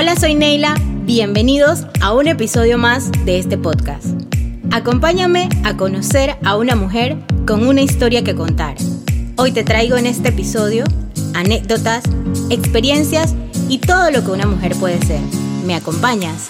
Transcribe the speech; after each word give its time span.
Hola, 0.00 0.14
soy 0.14 0.36
Neila. 0.36 0.76
Bienvenidos 1.06 1.84
a 2.00 2.12
un 2.12 2.28
episodio 2.28 2.78
más 2.78 3.10
de 3.24 3.40
este 3.40 3.58
podcast. 3.58 4.06
Acompáñame 4.70 5.48
a 5.64 5.76
conocer 5.76 6.36
a 6.44 6.56
una 6.56 6.76
mujer 6.76 7.16
con 7.48 7.66
una 7.66 7.80
historia 7.80 8.22
que 8.22 8.36
contar. 8.36 8.76
Hoy 9.38 9.50
te 9.50 9.64
traigo 9.64 9.96
en 9.96 10.06
este 10.06 10.28
episodio 10.28 10.84
anécdotas, 11.34 12.04
experiencias 12.48 13.34
y 13.68 13.78
todo 13.78 14.12
lo 14.12 14.24
que 14.24 14.30
una 14.30 14.46
mujer 14.46 14.76
puede 14.76 15.04
ser. 15.04 15.20
¿Me 15.66 15.74
acompañas? 15.74 16.48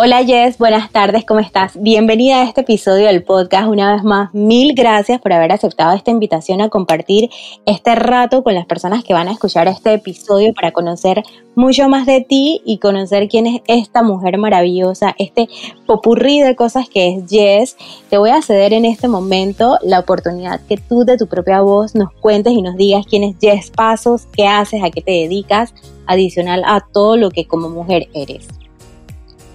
Hola 0.00 0.24
Jess, 0.24 0.58
buenas 0.58 0.92
tardes, 0.92 1.24
¿cómo 1.24 1.40
estás? 1.40 1.72
Bienvenida 1.82 2.40
a 2.40 2.44
este 2.44 2.60
episodio 2.60 3.06
del 3.06 3.24
podcast. 3.24 3.66
Una 3.66 3.94
vez 3.96 4.04
más, 4.04 4.32
mil 4.32 4.72
gracias 4.76 5.20
por 5.20 5.32
haber 5.32 5.50
aceptado 5.50 5.96
esta 5.96 6.12
invitación 6.12 6.60
a 6.60 6.68
compartir 6.68 7.30
este 7.66 7.96
rato 7.96 8.44
con 8.44 8.54
las 8.54 8.64
personas 8.64 9.02
que 9.02 9.12
van 9.12 9.26
a 9.26 9.32
escuchar 9.32 9.66
este 9.66 9.94
episodio 9.94 10.54
para 10.54 10.70
conocer 10.70 11.24
mucho 11.56 11.88
más 11.88 12.06
de 12.06 12.20
ti 12.20 12.62
y 12.64 12.78
conocer 12.78 13.26
quién 13.26 13.48
es 13.48 13.62
esta 13.66 14.04
mujer 14.04 14.38
maravillosa, 14.38 15.16
este 15.18 15.48
popurrí 15.84 16.42
de 16.42 16.54
cosas 16.54 16.88
que 16.88 17.08
es 17.08 17.28
Jess. 17.28 17.76
Te 18.08 18.18
voy 18.18 18.30
a 18.30 18.40
ceder 18.40 18.74
en 18.74 18.84
este 18.84 19.08
momento 19.08 19.78
la 19.82 19.98
oportunidad 19.98 20.60
que 20.68 20.76
tú 20.76 21.04
de 21.04 21.16
tu 21.16 21.26
propia 21.26 21.60
voz 21.60 21.96
nos 21.96 22.12
cuentes 22.12 22.52
y 22.52 22.62
nos 22.62 22.76
digas 22.76 23.04
quién 23.04 23.24
es 23.24 23.34
Jess 23.40 23.72
Pasos, 23.72 24.28
qué 24.32 24.46
haces, 24.46 24.80
a 24.84 24.90
qué 24.90 25.02
te 25.02 25.10
dedicas, 25.10 25.74
adicional 26.06 26.62
a 26.66 26.86
todo 26.92 27.16
lo 27.16 27.30
que 27.30 27.48
como 27.48 27.68
mujer 27.68 28.06
eres. 28.14 28.46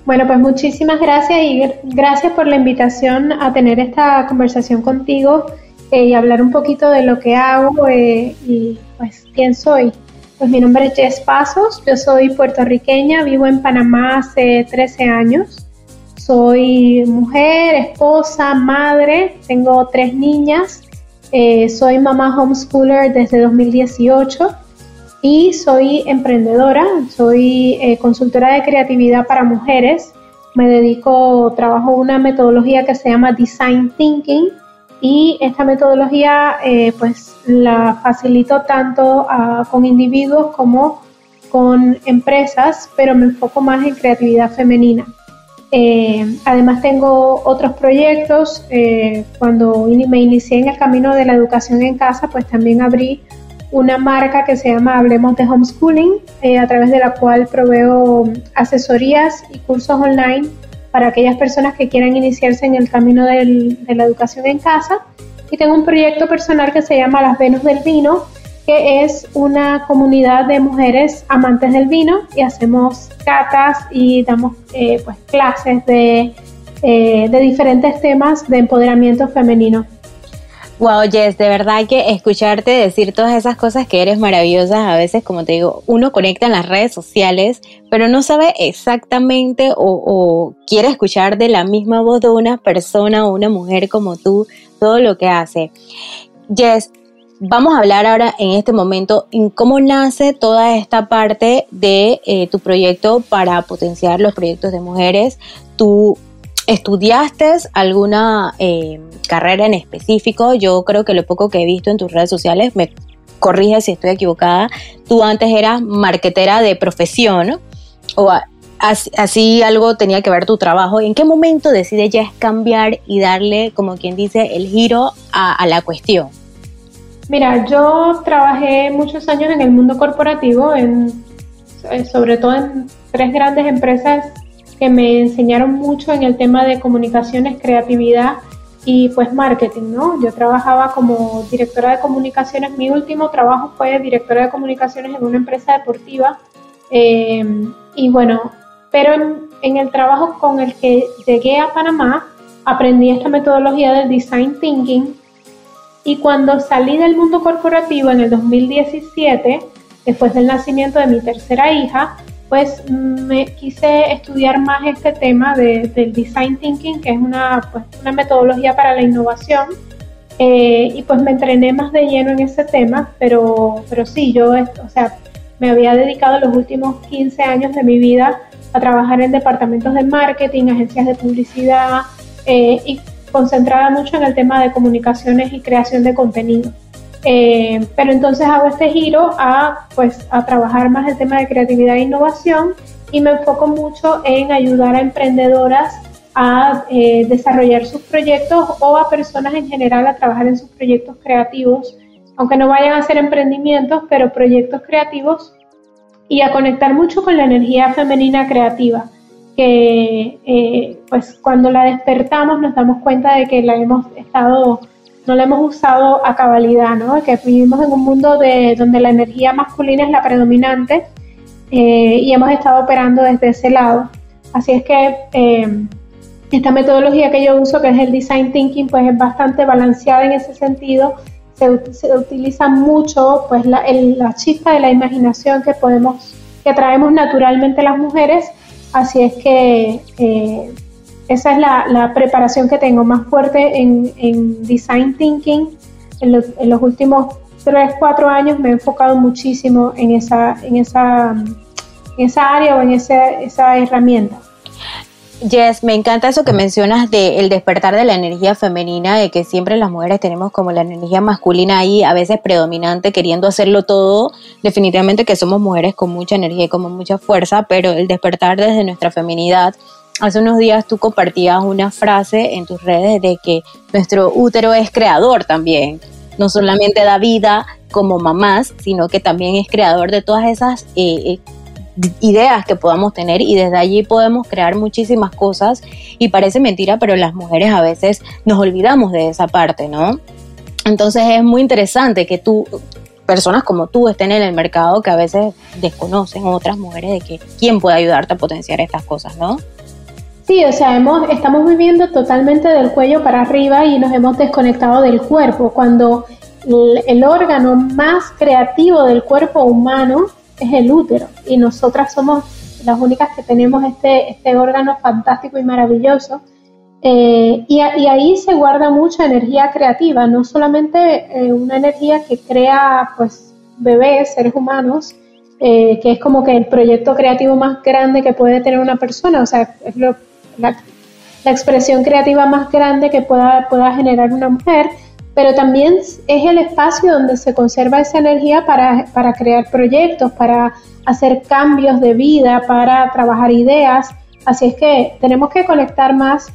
Bueno, 0.05 0.27
pues 0.27 0.37
muchísimas 0.37 0.99
gracias 0.99 1.39
y 1.41 1.63
gracias 1.83 2.33
por 2.33 2.45
la 2.45 2.57
invitación 2.57 3.31
a 3.31 3.53
tener 3.53 3.79
esta 3.79 4.27
conversación 4.27 4.81
contigo 4.81 5.45
eh, 5.91 6.07
y 6.07 6.13
hablar 6.13 6.41
un 6.41 6.51
poquito 6.51 6.89
de 6.89 7.03
lo 7.03 7.19
que 7.19 7.37
hago 7.37 7.87
eh, 7.87 8.35
y 8.45 8.77
pues 8.97 9.25
quién 9.33 9.55
soy. 9.55 9.93
Pues 10.37 10.49
mi 10.49 10.59
nombre 10.59 10.87
es 10.87 10.95
Jess 10.95 11.19
Pasos, 11.21 11.81
yo 11.87 11.95
soy 11.95 12.31
puertorriqueña, 12.31 13.23
vivo 13.23 13.45
en 13.45 13.61
Panamá 13.61 14.17
hace 14.17 14.67
13 14.69 15.05
años. 15.05 15.65
Soy 16.17 17.05
mujer, 17.05 17.75
esposa, 17.75 18.53
madre, 18.55 19.37
tengo 19.47 19.87
tres 19.87 20.13
niñas, 20.13 20.81
eh, 21.31 21.69
soy 21.69 21.97
mamá 21.99 22.41
homeschooler 22.41 23.13
desde 23.13 23.39
2018 23.39 24.49
y 25.23 25.53
soy 25.53 26.03
emprendedora, 26.05 26.83
soy 27.09 27.75
eh, 27.81 27.97
consultora 27.97 28.55
de 28.55 28.63
creatividad 28.63 29.25
para 29.25 29.45
mujeres. 29.45 30.13
Me 30.53 30.67
dedico, 30.67 31.53
trabajo 31.55 31.91
una 31.91 32.19
metodología 32.19 32.85
que 32.85 32.93
se 32.93 33.09
llama 33.09 33.31
Design 33.31 33.89
Thinking 33.97 34.49
y 34.99 35.37
esta 35.39 35.63
metodología 35.63 36.57
eh, 36.61 36.91
pues 36.99 37.37
la 37.45 37.95
facilito 38.03 38.63
tanto 38.63 39.25
con 39.71 39.85
individuos 39.85 40.53
como 40.57 41.01
con 41.49 41.97
empresas, 42.05 42.89
pero 42.97 43.15
me 43.15 43.25
enfoco 43.25 43.61
más 43.61 43.85
en 43.87 43.95
creatividad 43.95 44.51
femenina. 44.51 45.05
Eh, 45.71 46.37
además 46.43 46.81
tengo 46.81 47.41
otros 47.45 47.71
proyectos. 47.73 48.65
cuando 49.39 49.87
me 50.09 50.19
inicié 50.19 50.59
en 50.59 50.67
el 50.67 50.77
camino 50.77 51.15
de 51.15 51.23
la 51.23 51.33
educación 51.33 51.81
en 51.81 51.97
casa, 51.97 52.27
pues 52.27 52.45
también 52.45 52.81
abrí 52.81 53.21
una 53.73 53.97
marca 53.97 54.45
que 54.45 54.55
se 54.55 54.69
llama 54.69 54.99
Hablemos 54.99 55.35
de 55.35 55.43
Homeschooling, 55.43 56.13
eh, 56.43 56.59
a 56.59 56.67
través 56.67 56.91
de 56.91 56.99
la 56.99 57.15
cual 57.15 57.47
proveo 57.47 58.31
asesorías 58.53 59.43
y 59.51 59.57
cursos 59.57 59.99
online 59.99 60.47
para 60.91 61.07
aquellas 61.07 61.37
personas 61.37 61.73
que 61.73 61.89
quieran 61.89 62.15
iniciarse 62.15 62.67
en 62.67 62.75
el 62.75 62.87
camino 62.87 63.25
de 63.25 63.75
la 63.95 64.03
educación 64.03 64.45
en 64.45 64.59
casa. 64.59 64.99
Y 65.49 65.57
tengo 65.57 65.73
un 65.73 65.85
proyecto 65.85 66.27
personal 66.27 66.71
que 66.71 66.83
se 66.83 66.97
llama 66.97 67.23
Las 67.23 67.39
Venus 67.39 67.63
del 67.63 67.79
Vino, 67.79 68.25
que 68.67 69.03
es 69.03 69.27
una 69.33 69.85
comunidad 69.87 70.45
de 70.45 70.59
mujeres 70.59 71.25
amantes 71.27 71.73
del 71.73 71.87
vino 71.87 72.21
y 72.35 72.41
hacemos 72.41 73.09
catas 73.25 73.79
y 73.89 74.23
damos 74.23 74.53
eh, 74.73 75.01
pues, 75.03 75.17
clases 75.25 75.83
de, 75.87 76.31
eh, 76.83 77.27
de 77.27 77.39
diferentes 77.39 77.99
temas 78.01 78.47
de 78.47 78.59
empoderamiento 78.59 79.27
femenino. 79.27 79.85
Wow, 80.79 81.03
Jess, 81.09 81.37
de 81.37 81.47
verdad 81.47 81.85
que 81.87 82.09
escucharte 82.09 82.71
decir 82.71 83.13
todas 83.13 83.33
esas 83.35 83.55
cosas 83.55 83.87
que 83.87 84.01
eres 84.01 84.17
maravillosas, 84.17 84.79
a 84.79 84.97
veces, 84.97 85.23
como 85.23 85.45
te 85.45 85.53
digo, 85.53 85.83
uno 85.85 86.11
conecta 86.11 86.47
en 86.47 86.51
las 86.51 86.67
redes 86.67 86.93
sociales, 86.93 87.61
pero 87.91 88.07
no 88.07 88.23
sabe 88.23 88.53
exactamente 88.57 89.71
o, 89.77 90.55
quiere 90.65 90.87
escuchar 90.87 91.37
de 91.37 91.47
la 91.47 91.63
misma 91.63 92.01
voz 92.01 92.21
de 92.21 92.29
una 92.29 92.57
persona 92.57 93.27
o 93.27 93.33
una 93.33 93.49
mujer 93.49 93.87
como 93.87 94.17
tú 94.17 94.47
todo 94.79 94.99
lo 94.99 95.17
que 95.17 95.27
hace. 95.27 95.71
Jess, 96.53 96.91
vamos 97.39 97.75
a 97.75 97.79
hablar 97.79 98.07
ahora 98.07 98.33
en 98.39 98.51
este 98.51 98.73
momento 98.73 99.27
en 99.31 99.51
cómo 99.51 99.79
nace 99.79 100.33
toda 100.33 100.75
esta 100.75 101.07
parte 101.07 101.67
de 101.69 102.19
eh, 102.25 102.47
tu 102.47 102.59
proyecto 102.59 103.21
para 103.21 103.61
potenciar 103.61 104.19
los 104.19 104.33
proyectos 104.33 104.71
de 104.71 104.81
mujeres. 104.81 105.37
Tu 105.75 106.17
¿Estudiaste 106.65 107.55
alguna 107.73 108.53
eh, 108.57 109.01
carrera 109.27 109.65
en 109.65 109.73
específico? 109.73 110.53
Yo 110.53 110.83
creo 110.83 111.03
que 111.03 111.13
lo 111.13 111.25
poco 111.25 111.49
que 111.49 111.61
he 111.61 111.65
visto 111.65 111.89
en 111.89 111.97
tus 111.97 112.11
redes 112.11 112.29
sociales, 112.29 112.75
me 112.75 112.93
corrige 113.39 113.81
si 113.81 113.91
estoy 113.91 114.11
equivocada, 114.11 114.69
tú 115.07 115.23
antes 115.23 115.49
eras 115.49 115.81
marquetera 115.81 116.61
de 116.61 116.77
profesión 116.77 117.59
o 118.15 118.31
así, 119.17 119.61
algo 119.61 119.97
tenía 119.97 120.21
que 120.21 120.29
ver 120.29 120.45
tu 120.45 120.57
trabajo. 120.57 121.01
¿En 121.01 121.13
qué 121.13 121.25
momento 121.25 121.69
decides 121.69 122.09
ya 122.09 122.31
cambiar 122.39 122.99
y 123.05 123.19
darle, 123.19 123.71
como 123.73 123.97
quien 123.97 124.15
dice, 124.15 124.55
el 124.55 124.67
giro 124.67 125.11
a, 125.31 125.65
la 125.67 125.81
cuestión? 125.81 126.29
Mira, 127.29 127.65
yo 127.65 128.21
trabajé 128.23 128.91
muchos 128.91 129.27
años 129.29 129.51
en 129.51 129.61
el 129.61 129.71
mundo 129.71 129.97
corporativo, 129.97 130.73
en, 130.73 131.23
eh, 131.91 132.05
sobre 132.05 132.37
todo 132.37 132.55
en 132.55 132.87
tres 133.11 133.33
grandes 133.33 133.65
empresas 133.67 134.25
que 134.83 134.89
me 134.89 135.21
enseñaron 135.21 135.71
mucho 135.71 136.11
en 136.11 136.23
el 136.23 136.35
tema 136.35 136.65
de 136.65 136.77
comunicaciones, 136.77 137.57
creatividad 137.61 138.39
y 138.83 139.07
pues 139.15 139.31
marketing, 139.31 139.93
¿no? 139.93 140.21
Yo 140.21 140.33
trabajaba 140.33 140.91
como 140.91 141.45
directora 141.49 141.91
de 141.91 141.99
comunicaciones, 142.01 142.77
mi 142.77 142.89
último 142.89 143.29
trabajo 143.29 143.71
fue 143.77 143.97
directora 143.99 144.41
de 144.41 144.49
comunicaciones 144.49 145.15
en 145.15 145.23
una 145.23 145.37
empresa 145.37 145.77
deportiva 145.77 146.37
eh, 146.91 147.45
y 147.95 148.09
bueno, 148.09 148.51
pero 148.91 149.13
en, 149.61 149.77
el 149.77 149.89
trabajo 149.89 150.37
con 150.37 150.59
el 150.59 150.73
que 150.75 151.05
llegué 151.25 151.59
a 151.59 151.73
Panamá 151.73 152.27
aprendí 152.65 153.09
esta 153.09 153.29
metodología 153.29 153.93
del 153.93 154.09
design 154.09 154.59
thinking 154.59 155.15
y 156.03 156.17
cuando 156.17 156.59
salí 156.59 156.97
del 156.97 157.15
mundo 157.15 157.39
corporativo 157.41 158.09
en 158.09 158.19
el 158.19 158.29
2017, 158.29 159.61
después 160.05 160.33
del 160.33 160.47
nacimiento 160.47 160.99
de 160.99 161.07
mi 161.07 161.21
tercera 161.21 161.71
hija, 161.71 162.17
pues 162.53 162.87
me 162.87 163.45
quise 163.45 164.11
estudiar 164.11 164.59
más 164.59 164.85
este 164.85 165.11
tema 165.11 165.55
de, 165.55 165.91
del 165.95 166.13
design 166.13 166.55
thinking, 166.57 167.01
que 167.01 167.09
es 167.09 167.17
una, 167.17 167.67
pues, 167.71 167.83
una 167.99 168.11
metodología 168.11 168.75
para 168.75 168.93
la 168.93 169.01
innovación. 169.01 169.69
Eh, 170.37 170.91
y 170.93 171.01
pues 171.01 171.19
me 171.23 171.31
entrené 171.31 171.73
más 171.73 171.91
de 171.91 172.05
lleno 172.05 172.29
en 172.29 172.41
ese 172.41 172.63
tema, 172.63 173.09
pero, 173.17 173.83
pero 173.89 174.05
sí, 174.05 174.33
yo, 174.33 174.51
o 174.51 174.89
sea, 174.89 175.17
me 175.57 175.71
había 175.71 175.95
dedicado 175.95 176.39
los 176.41 176.55
últimos 176.55 177.03
15 177.07 177.41
años 177.41 177.73
de 177.73 177.81
mi 177.81 177.97
vida 177.97 178.39
a 178.71 178.79
trabajar 178.79 179.19
en 179.21 179.31
departamentos 179.31 179.91
de 179.95 180.03
marketing, 180.03 180.69
agencias 180.69 181.07
de 181.07 181.15
publicidad 181.15 182.01
eh, 182.45 182.79
y 182.85 183.01
concentrada 183.31 183.89
mucho 183.89 184.17
en 184.17 184.25
el 184.25 184.35
tema 184.35 184.61
de 184.61 184.71
comunicaciones 184.71 185.51
y 185.53 185.59
creación 185.59 186.03
de 186.03 186.13
contenido. 186.13 186.71
Eh, 187.25 187.85
pero 187.95 188.11
entonces 188.11 188.45
hago 188.45 188.67
este 188.67 188.89
giro 188.89 189.31
a, 189.37 189.87
pues, 189.95 190.27
a 190.29 190.45
trabajar 190.45 190.89
más 190.89 191.07
el 191.07 191.17
tema 191.17 191.39
de 191.39 191.47
creatividad 191.47 191.95
e 191.95 192.01
innovación 192.01 192.73
y 193.11 193.21
me 193.21 193.31
enfoco 193.31 193.67
mucho 193.67 194.21
en 194.25 194.51
ayudar 194.51 194.95
a 194.95 195.01
emprendedoras 195.01 195.93
a 196.35 196.85
eh, 196.89 197.25
desarrollar 197.27 197.85
sus 197.85 198.01
proyectos 198.01 198.67
o 198.79 198.97
a 198.97 199.09
personas 199.09 199.53
en 199.53 199.67
general 199.69 200.07
a 200.07 200.15
trabajar 200.15 200.47
en 200.47 200.57
sus 200.57 200.69
proyectos 200.69 201.17
creativos, 201.23 201.95
aunque 202.37 202.57
no 202.57 202.67
vayan 202.67 202.93
a 202.93 203.03
ser 203.03 203.17
emprendimientos, 203.17 204.03
pero 204.09 204.33
proyectos 204.33 204.81
creativos 204.81 205.53
y 206.27 206.41
a 206.41 206.51
conectar 206.51 206.93
mucho 206.93 207.23
con 207.23 207.37
la 207.37 207.45
energía 207.45 207.93
femenina 207.93 208.47
creativa, 208.47 209.05
que 209.55 210.39
eh, 210.45 210.99
pues 211.07 211.37
cuando 211.41 211.69
la 211.69 211.83
despertamos 211.83 212.59
nos 212.59 212.73
damos 212.73 213.03
cuenta 213.03 213.35
de 213.35 213.47
que 213.47 213.61
la 213.61 213.75
hemos 213.75 214.07
estado 214.15 214.79
no 215.25 215.35
la 215.35 215.43
hemos 215.43 215.75
usado 215.75 216.25
a 216.25 216.35
cabalidad, 216.35 216.95
¿no? 216.95 217.21
Que 217.23 217.37
vivimos 217.37 217.83
en 217.83 217.91
un 217.91 218.01
mundo 218.01 218.37
de, 218.37 218.75
donde 218.77 218.99
la 218.99 219.09
energía 219.09 219.53
masculina 219.53 220.03
es 220.03 220.09
la 220.09 220.21
predominante 220.21 221.05
eh, 221.71 222.19
y 222.21 222.33
hemos 222.33 222.51
estado 222.51 222.83
operando 222.83 223.23
desde 223.23 223.49
ese 223.49 223.69
lado. 223.69 224.09
Así 224.53 224.73
es 224.73 224.83
que 224.83 225.15
eh, 225.33 225.85
esta 226.51 226.71
metodología 226.71 227.31
que 227.31 227.43
yo 227.43 227.59
uso, 227.59 227.81
que 227.81 227.89
es 227.89 227.97
el 227.97 228.11
design 228.11 228.51
thinking, 228.51 228.87
pues 228.87 229.07
es 229.07 229.17
bastante 229.17 229.65
balanceada 229.65 230.25
en 230.25 230.33
ese 230.33 230.53
sentido. 230.53 231.15
Se, 231.55 231.69
utiliza 232.15 232.67
mucho 232.67 233.45
pues 233.47 233.65
la, 233.65 233.83
chispa 234.35 234.73
de 234.73 234.79
la 234.81 234.91
imaginación 234.91 235.63
que 235.63 235.73
podemos, 235.73 236.35
que 236.63 236.73
traemos 236.73 237.11
naturalmente 237.11 237.81
las 237.81 237.97
mujeres. 237.97 238.45
Así 238.91 239.21
es 239.21 239.33
que 239.35 240.01
eh, 240.19 240.73
esa 241.33 241.53
es 241.53 241.57
la, 241.59 242.11
preparación 242.13 242.69
que 242.69 242.77
tengo 242.77 243.03
más 243.03 243.27
fuerte 243.27 243.79
en, 243.79 244.63
design 244.63 245.15
thinking. 245.17 245.77
En 246.21 246.31
los, 246.31 246.81
últimos 246.81 247.35
3, 247.63 247.95
4 247.99 248.29
años 248.29 248.59
me 248.59 248.69
he 248.69 248.71
enfocado 248.73 249.15
muchísimo 249.15 249.91
en 249.95 250.11
esa, 250.11 250.55
en 250.63 250.77
esa 250.77 251.35
esa 252.17 252.55
área 252.55 252.75
o 252.75 252.81
en 252.81 252.91
esa 252.91 253.77
herramienta. 253.77 254.39
Jess, 255.49 255.83
me 255.83 255.93
encanta 255.93 256.29
eso 256.29 256.45
que 256.45 256.53
mencionas 256.53 257.11
del 257.11 257.49
despertar 257.49 257.95
de 257.95 258.05
la 258.05 258.13
energía 258.13 258.55
femenina, 258.55 259.17
de 259.17 259.29
que 259.29 259.43
siempre 259.43 259.75
las 259.75 259.91
mujeres 259.91 260.21
tenemos 260.21 260.53
como 260.53 260.71
la 260.71 260.81
energía 260.81 261.19
masculina 261.19 261.79
ahí, 261.79 262.01
a 262.03 262.13
veces 262.13 262.39
predominante, 262.41 263.11
queriendo 263.11 263.47
hacerlo 263.47 263.83
todo. 263.83 264.31
Definitivamente 264.61 265.25
que 265.25 265.35
somos 265.35 265.59
mujeres 265.59 265.95
con 265.95 266.11
mucha 266.11 266.35
energía 266.35 266.65
y 266.65 266.69
con 266.69 266.89
mucha 266.95 267.17
fuerza, 267.17 267.63
pero 267.63 267.91
el 267.91 268.07
despertar 268.07 268.57
desde 268.57 268.85
nuestra 268.85 269.11
feminidad. 269.11 269.75
Hace 270.19 270.39
unos 270.39 270.57
días 270.57 270.85
tú 270.87 270.97
compartías 270.97 271.63
una 271.63 271.91
frase 271.91 272.53
en 272.53 272.65
tus 272.65 272.81
redes 272.83 273.21
de 273.21 273.37
que 273.43 273.61
nuestro 273.91 274.31
útero 274.33 274.73
es 274.73 274.91
creador 274.91 275.43
también. 275.43 275.99
No 276.37 276.49
solamente 276.49 277.03
da 277.03 277.17
vida 277.17 277.65
como 277.91 278.19
mamás, 278.19 278.73
sino 278.79 279.07
que 279.07 279.19
también 279.19 279.55
es 279.55 279.67
creador 279.67 280.11
de 280.11 280.21
todas 280.21 280.45
esas 280.45 280.83
eh, 280.95 281.37
eh, 281.37 281.39
ideas 282.21 282.65
que 282.65 282.75
podamos 282.75 283.13
tener 283.13 283.41
y 283.41 283.55
desde 283.55 283.77
allí 283.77 284.03
podemos 284.03 284.47
crear 284.47 284.75
muchísimas 284.75 285.31
cosas 285.31 285.81
y 286.17 286.29
parece 286.29 286.59
mentira, 286.59 286.97
pero 286.97 287.15
las 287.15 287.33
mujeres 287.33 287.71
a 287.71 287.81
veces 287.81 288.21
nos 288.45 288.59
olvidamos 288.59 289.11
de 289.11 289.29
esa 289.29 289.47
parte, 289.47 289.87
¿no? 289.87 290.19
Entonces 290.85 291.23
es 291.27 291.43
muy 291.43 291.61
interesante 291.61 292.25
que 292.25 292.37
tú, 292.37 292.65
personas 293.25 293.63
como 293.63 293.87
tú 293.87 294.09
estén 294.09 294.31
en 294.31 294.41
el 294.41 294.53
mercado 294.53 295.01
que 295.01 295.11
a 295.11 295.15
veces 295.15 295.53
desconocen 295.81 296.45
otras 296.45 296.77
mujeres 296.77 297.11
de 297.11 297.19
que 297.21 297.39
quién 297.59 297.79
puede 297.79 297.97
ayudarte 297.97 298.33
a 298.33 298.37
potenciar 298.37 298.81
estas 298.81 299.03
cosas, 299.03 299.37
¿no? 299.37 299.57
Sí, 300.45 300.63
o 300.65 300.71
sea, 300.73 300.97
hemos, 300.97 301.29
estamos 301.29 301.65
viviendo 301.67 302.09
totalmente 302.09 302.67
del 302.67 302.91
cuello 302.91 303.23
para 303.23 303.41
arriba 303.41 303.85
y 303.85 303.97
nos 303.97 304.11
hemos 304.11 304.37
desconectado 304.37 305.01
del 305.01 305.21
cuerpo, 305.21 305.71
cuando 305.71 306.25
el 307.07 307.23
órgano 307.23 307.75
más 307.75 308.31
creativo 308.37 309.03
del 309.03 309.23
cuerpo 309.23 309.63
humano 309.63 310.25
es 310.59 310.73
el 310.73 310.91
útero. 310.91 311.27
Y 311.47 311.57
nosotras 311.57 312.13
somos 312.13 312.43
las 312.85 312.99
únicas 312.99 313.29
que 313.35 313.43
tenemos 313.43 313.83
este, 313.85 314.31
este 314.31 314.57
órgano 314.57 314.97
fantástico 315.01 315.57
y 315.57 315.63
maravilloso. 315.63 316.41
Eh, 317.01 317.65
y, 317.67 317.79
ahí 317.79 318.37
se 318.37 318.53
guarda 318.53 318.89
mucha 318.89 319.25
energía 319.25 319.71
creativa, 319.71 320.25
no 320.25 320.45
solamente 320.45 321.25
eh, 321.37 321.51
una 321.51 321.75
energía 321.75 322.23
que 322.25 322.37
crea 322.37 323.09
pues 323.17 323.53
bebés, 323.77 324.33
seres 324.33 324.53
humanos, 324.55 325.13
eh, 325.59 325.99
que 326.01 326.13
es 326.13 326.19
como 326.19 326.45
que 326.45 326.55
el 326.55 326.67
proyecto 326.67 327.13
creativo 327.13 327.57
más 327.57 327.83
grande 327.83 328.21
que 328.21 328.33
puede 328.33 328.61
tener 328.61 328.79
una 328.79 328.95
persona, 328.95 329.41
o 329.41 329.45
sea, 329.45 329.75
es 329.83 329.95
la, 330.57 330.77
expresión 331.45 332.05
creativa 332.05 332.45
más 332.45 332.71
grande 332.71 333.09
que 333.09 333.21
pueda, 333.21 333.67
pueda 333.69 333.93
generar 333.93 334.31
una 334.31 334.47
mujer, 334.47 334.87
pero 335.35 335.53
también 335.55 335.95
es 335.97 336.19
el 336.27 336.57
espacio 336.57 337.11
donde 337.11 337.37
se 337.37 337.53
conserva 337.53 337.99
esa 337.99 338.19
energía 338.19 338.65
para, 338.65 339.33
crear 339.33 339.69
proyectos, 339.71 340.31
para 340.33 340.73
hacer 341.05 341.41
cambios 341.47 341.99
de 341.99 342.13
vida, 342.13 342.61
para 342.67 343.11
trabajar 343.11 343.51
ideas. 343.51 344.09
Así 344.45 344.67
es 344.67 344.75
que 344.75 345.17
tenemos 345.19 345.49
que 345.49 345.65
conectar 345.65 346.15
más 346.15 346.47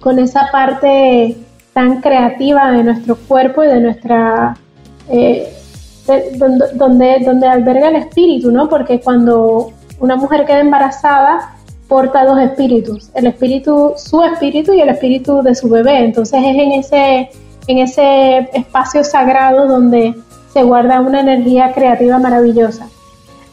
con 0.00 0.18
esa 0.18 0.48
parte 0.52 1.36
tan 1.72 2.00
creativa 2.00 2.70
de 2.72 2.84
nuestro 2.84 3.16
cuerpo 3.16 3.64
y 3.64 3.66
de 3.66 3.80
nuestra... 3.80 4.56
Eh, 5.08 5.52
donde, 6.74 7.18
donde 7.24 7.48
alberga 7.48 7.88
el 7.88 7.96
espíritu, 7.96 8.52
¿no? 8.52 8.68
Porque 8.68 9.00
cuando 9.00 9.72
una 9.98 10.14
mujer 10.14 10.44
queda 10.44 10.60
embarazada, 10.60 11.55
porta 11.88 12.24
dos 12.24 12.38
espíritus, 12.40 13.10
el 13.14 13.26
espíritu, 13.26 13.94
su 13.96 14.22
espíritu 14.22 14.72
y 14.72 14.80
el 14.80 14.88
espíritu 14.88 15.42
de 15.42 15.54
su 15.54 15.68
bebé. 15.68 16.04
Entonces 16.04 16.40
es 16.44 16.56
en 16.56 16.72
ese 16.72 17.30
en 17.68 17.78
ese 17.78 18.48
espacio 18.52 19.02
sagrado 19.02 19.66
donde 19.66 20.14
se 20.52 20.62
guarda 20.62 21.00
una 21.00 21.20
energía 21.20 21.72
creativa 21.72 22.18
maravillosa. 22.18 22.88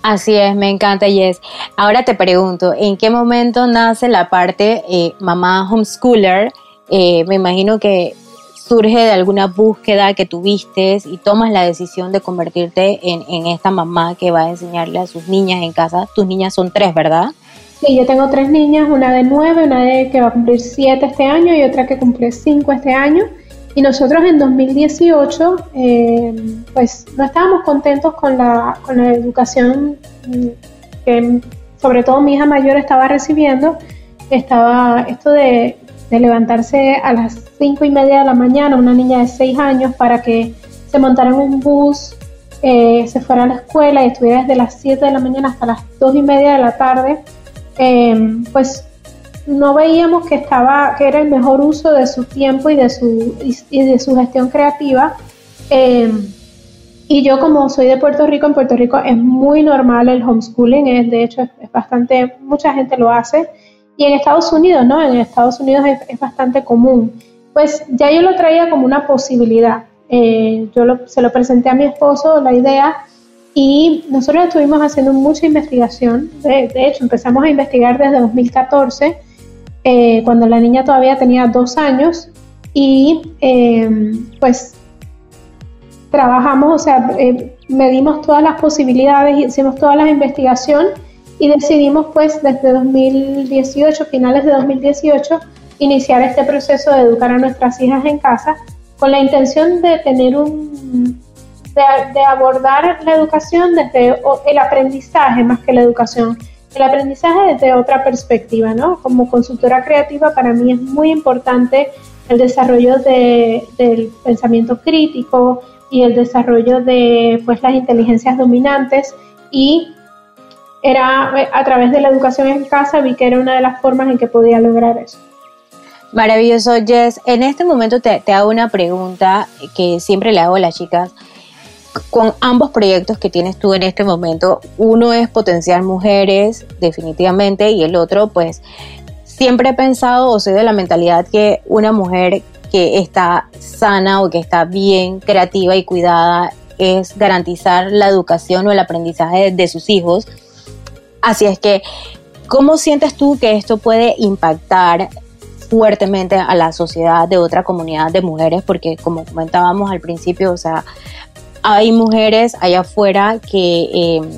Así 0.04 0.36
es, 0.36 0.56
me 0.56 0.70
encanta 0.70 1.08
Yes. 1.08 1.40
Ahora 1.78 2.04
te 2.04 2.14
pregunto, 2.14 2.74
¿en 2.78 2.98
qué 2.98 3.10
momento 3.10 3.68
nace 3.68 4.10
la 4.10 4.30
parte 4.30 4.84
eh, 4.90 5.14
mamá 5.20 5.68
homeschooler? 5.72 6.52
Eh, 6.90 7.24
me 7.26 7.36
imagino 7.36 7.80
que 7.80 8.14
surge 8.56 8.98
de 8.98 9.12
alguna 9.12 9.48
búsqueda 9.48 10.14
que 10.14 10.26
tuviste 10.26 11.00
y 11.06 11.18
tomas 11.18 11.52
la 11.52 11.64
decisión 11.64 12.12
de 12.12 12.22
convertirte 12.22 13.00
en, 13.02 13.24
en, 13.30 13.48
esta 13.48 13.72
mamá 13.72 14.16
que 14.16 14.32
va 14.32 14.44
a 14.44 14.50
enseñarle 14.50 15.00
a 15.00 15.08
sus 15.08 15.28
niñas 15.28 15.64
en 15.64 15.72
casa. 15.72 16.08
Tus 16.16 16.26
niñas 16.26 16.54
son 16.54 16.72
tres, 16.72 16.94
¿verdad? 16.94 17.32
Sí, 17.86 17.98
yo 17.98 18.06
tengo 18.06 18.30
tres 18.30 18.50
niñas, 18.50 18.88
una 18.90 19.12
de 19.12 19.24
nueve, 19.24 19.66
una 19.66 19.84
de 19.84 20.10
que 20.10 20.22
va 20.22 20.28
a 20.28 20.32
cumplir 20.32 20.62
siete 20.62 21.08
este 21.08 21.26
año 21.26 21.54
y 21.54 21.64
otra 21.64 21.86
que 21.86 21.98
cumple 21.98 22.32
cinco 22.32 22.72
este 22.72 22.94
año. 22.94 23.26
Y 23.76 23.82
nosotros 23.82 24.24
en 24.24 24.38
2018, 24.38 25.56
eh, 25.74 26.34
pues 26.74 27.06
no 27.18 27.26
estábamos 27.26 27.64
contentos 27.64 28.14
con 28.14 28.38
la, 28.38 28.78
educación 29.14 29.98
que 31.04 31.42
sobre 31.78 32.04
todo 32.04 32.22
mi 32.22 32.36
hija 32.36 32.46
mayor 32.46 32.78
estaba 32.78 33.10
recibiendo. 33.10 33.78
Estaba 34.30 35.06
esto 35.10 35.32
de, 35.32 35.78
levantarse 36.10 36.96
a 37.04 37.12
las 37.12 37.38
cinco 37.58 37.84
y 37.84 37.90
media 37.90 38.20
de 38.20 38.26
la 38.26 38.36
mañana, 38.36 38.78
una 38.78 38.94
niña 38.94 39.20
de 39.20 39.28
seis 39.28 39.58
años, 39.60 39.94
para 39.96 40.22
que 40.22 40.54
se 40.88 41.00
montara 41.00 41.32
en 41.32 41.36
un 41.36 41.60
bus, 41.60 42.16
eh, 42.62 43.06
se 43.08 43.20
fuera 43.20 43.44
a 43.44 43.48
la 43.48 43.56
escuela 43.56 44.06
y 44.06 44.08
estuviera 44.10 44.42
desde 44.42 44.56
las 44.56 44.80
7 44.80 45.04
de 45.04 45.12
la 45.12 45.20
mañana 45.20 45.50
hasta 45.50 45.66
las 45.66 46.00
dos 46.00 46.16
y 46.16 46.22
media 46.22 46.54
de 46.54 46.60
la 46.60 46.78
tarde, 46.78 47.18
eh, 47.78 48.44
pues 48.52 48.86
no 49.46 49.74
veíamos 49.74 50.28
que 50.28 50.36
estaba 50.36 50.96
que 50.98 51.08
era 51.08 51.22
el 51.22 51.30
mejor 51.30 51.62
uso 51.62 51.92
de 51.92 52.08
su 52.08 52.24
tiempo 52.24 52.70
y 52.70 52.76
de 52.76 52.90
su 52.90 53.36
y, 53.70 53.84
de 53.86 54.00
su 54.00 54.16
gestión 54.16 54.50
creativa. 54.50 55.16
Em, 55.70 56.26
y 57.08 57.24
yo 57.24 57.40
como 57.40 57.70
soy 57.70 57.88
de 57.88 57.98
Puerto 57.98 58.26
Rico 58.28 58.48
en 58.48 58.54
Puerto 58.54 58.76
Rico 58.76 58.98
es 58.98 59.18
muy 59.18 59.64
normal 59.64 60.08
el 60.08 60.24
homeschooling 60.24 60.88
es 60.88 61.12
de 61.12 61.24
hecho 61.24 61.42
es, 61.42 61.72
bastante 61.72 62.36
mucha 62.42 62.74
gente 62.74 62.98
lo 62.98 63.12
hace. 63.12 63.50
Y 63.98 64.06
en 64.06 64.14
Estados 64.14 64.52
Unidos 64.52 64.86
no 64.86 65.02
en 65.02 65.18
Estados 65.18 65.60
Unidos 65.60 65.86
es, 66.08 66.20
bastante 66.20 66.64
común. 66.64 67.12
Pues 67.54 67.84
ya 67.90 68.12
yo 68.12 68.22
lo 68.22 68.36
traía 68.36 68.70
como 68.70 68.86
una 68.86 69.06
posibilidad. 69.06 69.84
Eh, 70.10 70.68
yo 70.76 70.84
se 71.06 71.22
lo 71.22 71.32
presenté 71.32 71.70
a 71.70 71.76
mi 71.76 71.86
esposo 71.86 72.42
la 72.42 72.54
idea 72.54 72.96
y 73.54 74.06
nosotros 74.10 74.46
estuvimos 74.46 74.82
haciendo 74.82 75.14
mucha 75.14 75.46
investigación, 75.46 76.30
de, 76.42 76.70
de, 76.74 76.88
hecho 76.88 77.04
empezamos 77.04 77.44
a 77.44 77.50
investigar 77.50 77.98
desde 77.98 78.20
2014 78.20 79.18
eh, 79.84 80.22
cuando 80.24 80.48
la 80.48 80.60
niña 80.60 80.84
todavía 80.84 81.18
tenía 81.18 81.48
dos 81.48 81.78
años. 81.78 82.30
Y 82.74 83.22
eh, 83.42 84.14
pues 84.40 84.74
trabajamos, 86.10 86.82
o 86.82 86.84
sea, 86.84 87.12
eh, 87.20 87.56
medimos 87.68 88.22
todas 88.22 88.42
las 88.42 88.60
posibilidades, 88.60 89.38
hicimos 89.38 89.76
todas 89.76 89.96
las 89.96 90.08
investigaciones 90.10 90.94
y 91.40 91.50
decidimos 91.50 92.08
pues 92.14 92.42
desde 92.42 92.72
2018, 92.72 94.06
finales 94.06 94.46
de 94.46 94.52
2018, 94.52 95.40
iniciar 95.80 96.22
este 96.22 96.44
proceso 96.44 96.92
de 96.92 97.02
educar 97.02 97.32
a 97.32 97.38
nuestras 97.38 97.80
hijas 97.82 98.06
en 98.06 98.18
casa 98.18 98.56
con 98.98 99.12
la 99.12 99.20
intención 99.20 99.82
de 99.82 100.00
tener 100.00 100.38
un 100.38 101.20
de, 101.74 102.14
de 102.14 102.24
abordar 102.26 103.00
la 103.04 103.16
educación 103.16 103.76
desde 103.76 104.20
el 104.46 104.58
aprendizaje 104.58 105.44
más 105.44 105.60
que 105.60 105.74
la 105.74 105.82
educación 105.82 106.38
el 106.76 106.82
aprendizaje 106.82 107.54
desde 107.54 107.74
otra 107.74 108.04
perspectiva, 108.04 108.74
¿no? 108.74 109.00
Como 109.02 109.30
consultora 109.30 109.84
creativa 109.84 110.34
para 110.34 110.54
mí 110.54 110.72
es 110.72 110.82
muy 110.82 111.12
importante 111.12 111.92
el 112.30 112.38
desarrollo 112.38 112.98
del 112.98 114.12
pensamiento 114.24 114.80
crítico 114.82 115.62
y 115.92 116.04
el 116.04 116.16
desarrollo 116.16 116.82
de 116.82 117.42
pues, 117.46 117.62
las 117.62 117.74
inteligencias 117.74 118.38
dominantes 118.38 119.14
y 119.52 119.88
era 120.82 121.32
a 121.54 121.64
través 121.64 121.92
de 121.92 122.02
la 122.02 122.10
educación 122.10 122.48
en 122.48 122.66
casa 122.66 123.00
vi 123.00 123.16
que 123.16 123.28
era 123.28 123.40
una 123.40 123.56
de 123.56 123.62
las 123.62 123.80
formas 123.82 124.10
en 124.10 124.18
que 124.18 124.28
podía 124.28 124.60
lograr 124.60 124.98
eso. 124.98 125.18
Maravilloso, 126.12 126.74
Jess. 126.86 127.20
En 127.26 127.42
este 127.42 127.64
momento 127.66 128.00
te, 128.00 128.22
te 128.24 128.34
hago 128.34 128.50
una 128.50 128.70
pregunta 128.70 129.48
que 129.76 130.00
siempre 130.00 130.32
le 130.32 130.40
hago 130.40 130.56
a 130.56 130.60
las 130.60 130.76
chicas 130.76 131.12
con 132.10 132.34
ambos 132.42 132.72
proyectos 132.72 133.18
que 133.18 133.30
tienes 133.30 133.58
tú 133.58 133.74
en 133.74 133.84
este 133.84 134.04
momento, 134.04 134.62
uno 134.78 135.14
es 135.14 135.30
potenciar 135.30 135.84
mujeres 135.84 136.66
definitivamente 136.80 137.72
y 137.72 137.84
el 137.84 137.96
otro 137.96 138.28
pues 138.28 138.62
siempre 139.26 139.70
he 139.70 139.74
pensado 139.74 140.30
o 140.30 140.40
soy 140.40 140.54
de 140.54 140.64
la 140.64 140.74
mentalidad 140.74 141.28
que 141.28 141.62
una 141.66 141.92
mujer 141.92 142.44
que 142.72 142.98
está 143.00 143.50
sana 143.60 144.22
o 144.22 144.30
que 144.30 144.40
está 144.40 144.66
bien 144.66 145.20
creativa 145.20 145.76
y 145.76 145.84
cuidada 145.84 146.52
es 146.78 147.18
garantizar 147.18 147.92
la 147.92 148.08
educación 148.08 148.68
o 148.68 148.72
el 148.72 148.80
aprendizaje 148.80 149.52
de 149.52 149.68
sus 149.68 149.90
hijos. 149.90 150.28
Así 151.22 151.46
es 151.46 151.60
que, 151.60 151.84
¿cómo 152.48 152.78
sientes 152.78 153.16
tú 153.16 153.38
que 153.40 153.56
esto 153.56 153.78
puede 153.78 154.16
impactar 154.18 155.10
fuertemente 155.70 156.36
a 156.36 156.56
la 156.56 156.72
sociedad 156.72 157.28
de 157.28 157.38
otra 157.38 157.64
comunidad 157.64 158.12
de 158.12 158.22
mujeres? 158.22 158.64
Porque 158.64 158.98
como 158.98 159.24
comentábamos 159.24 159.92
al 159.92 160.02
principio, 160.02 160.52
o 160.52 160.58
sea, 160.58 160.84
hay 161.64 161.92
mujeres 161.92 162.56
allá 162.60 162.82
afuera 162.82 163.40
que 163.40 163.90
em, 163.94 164.30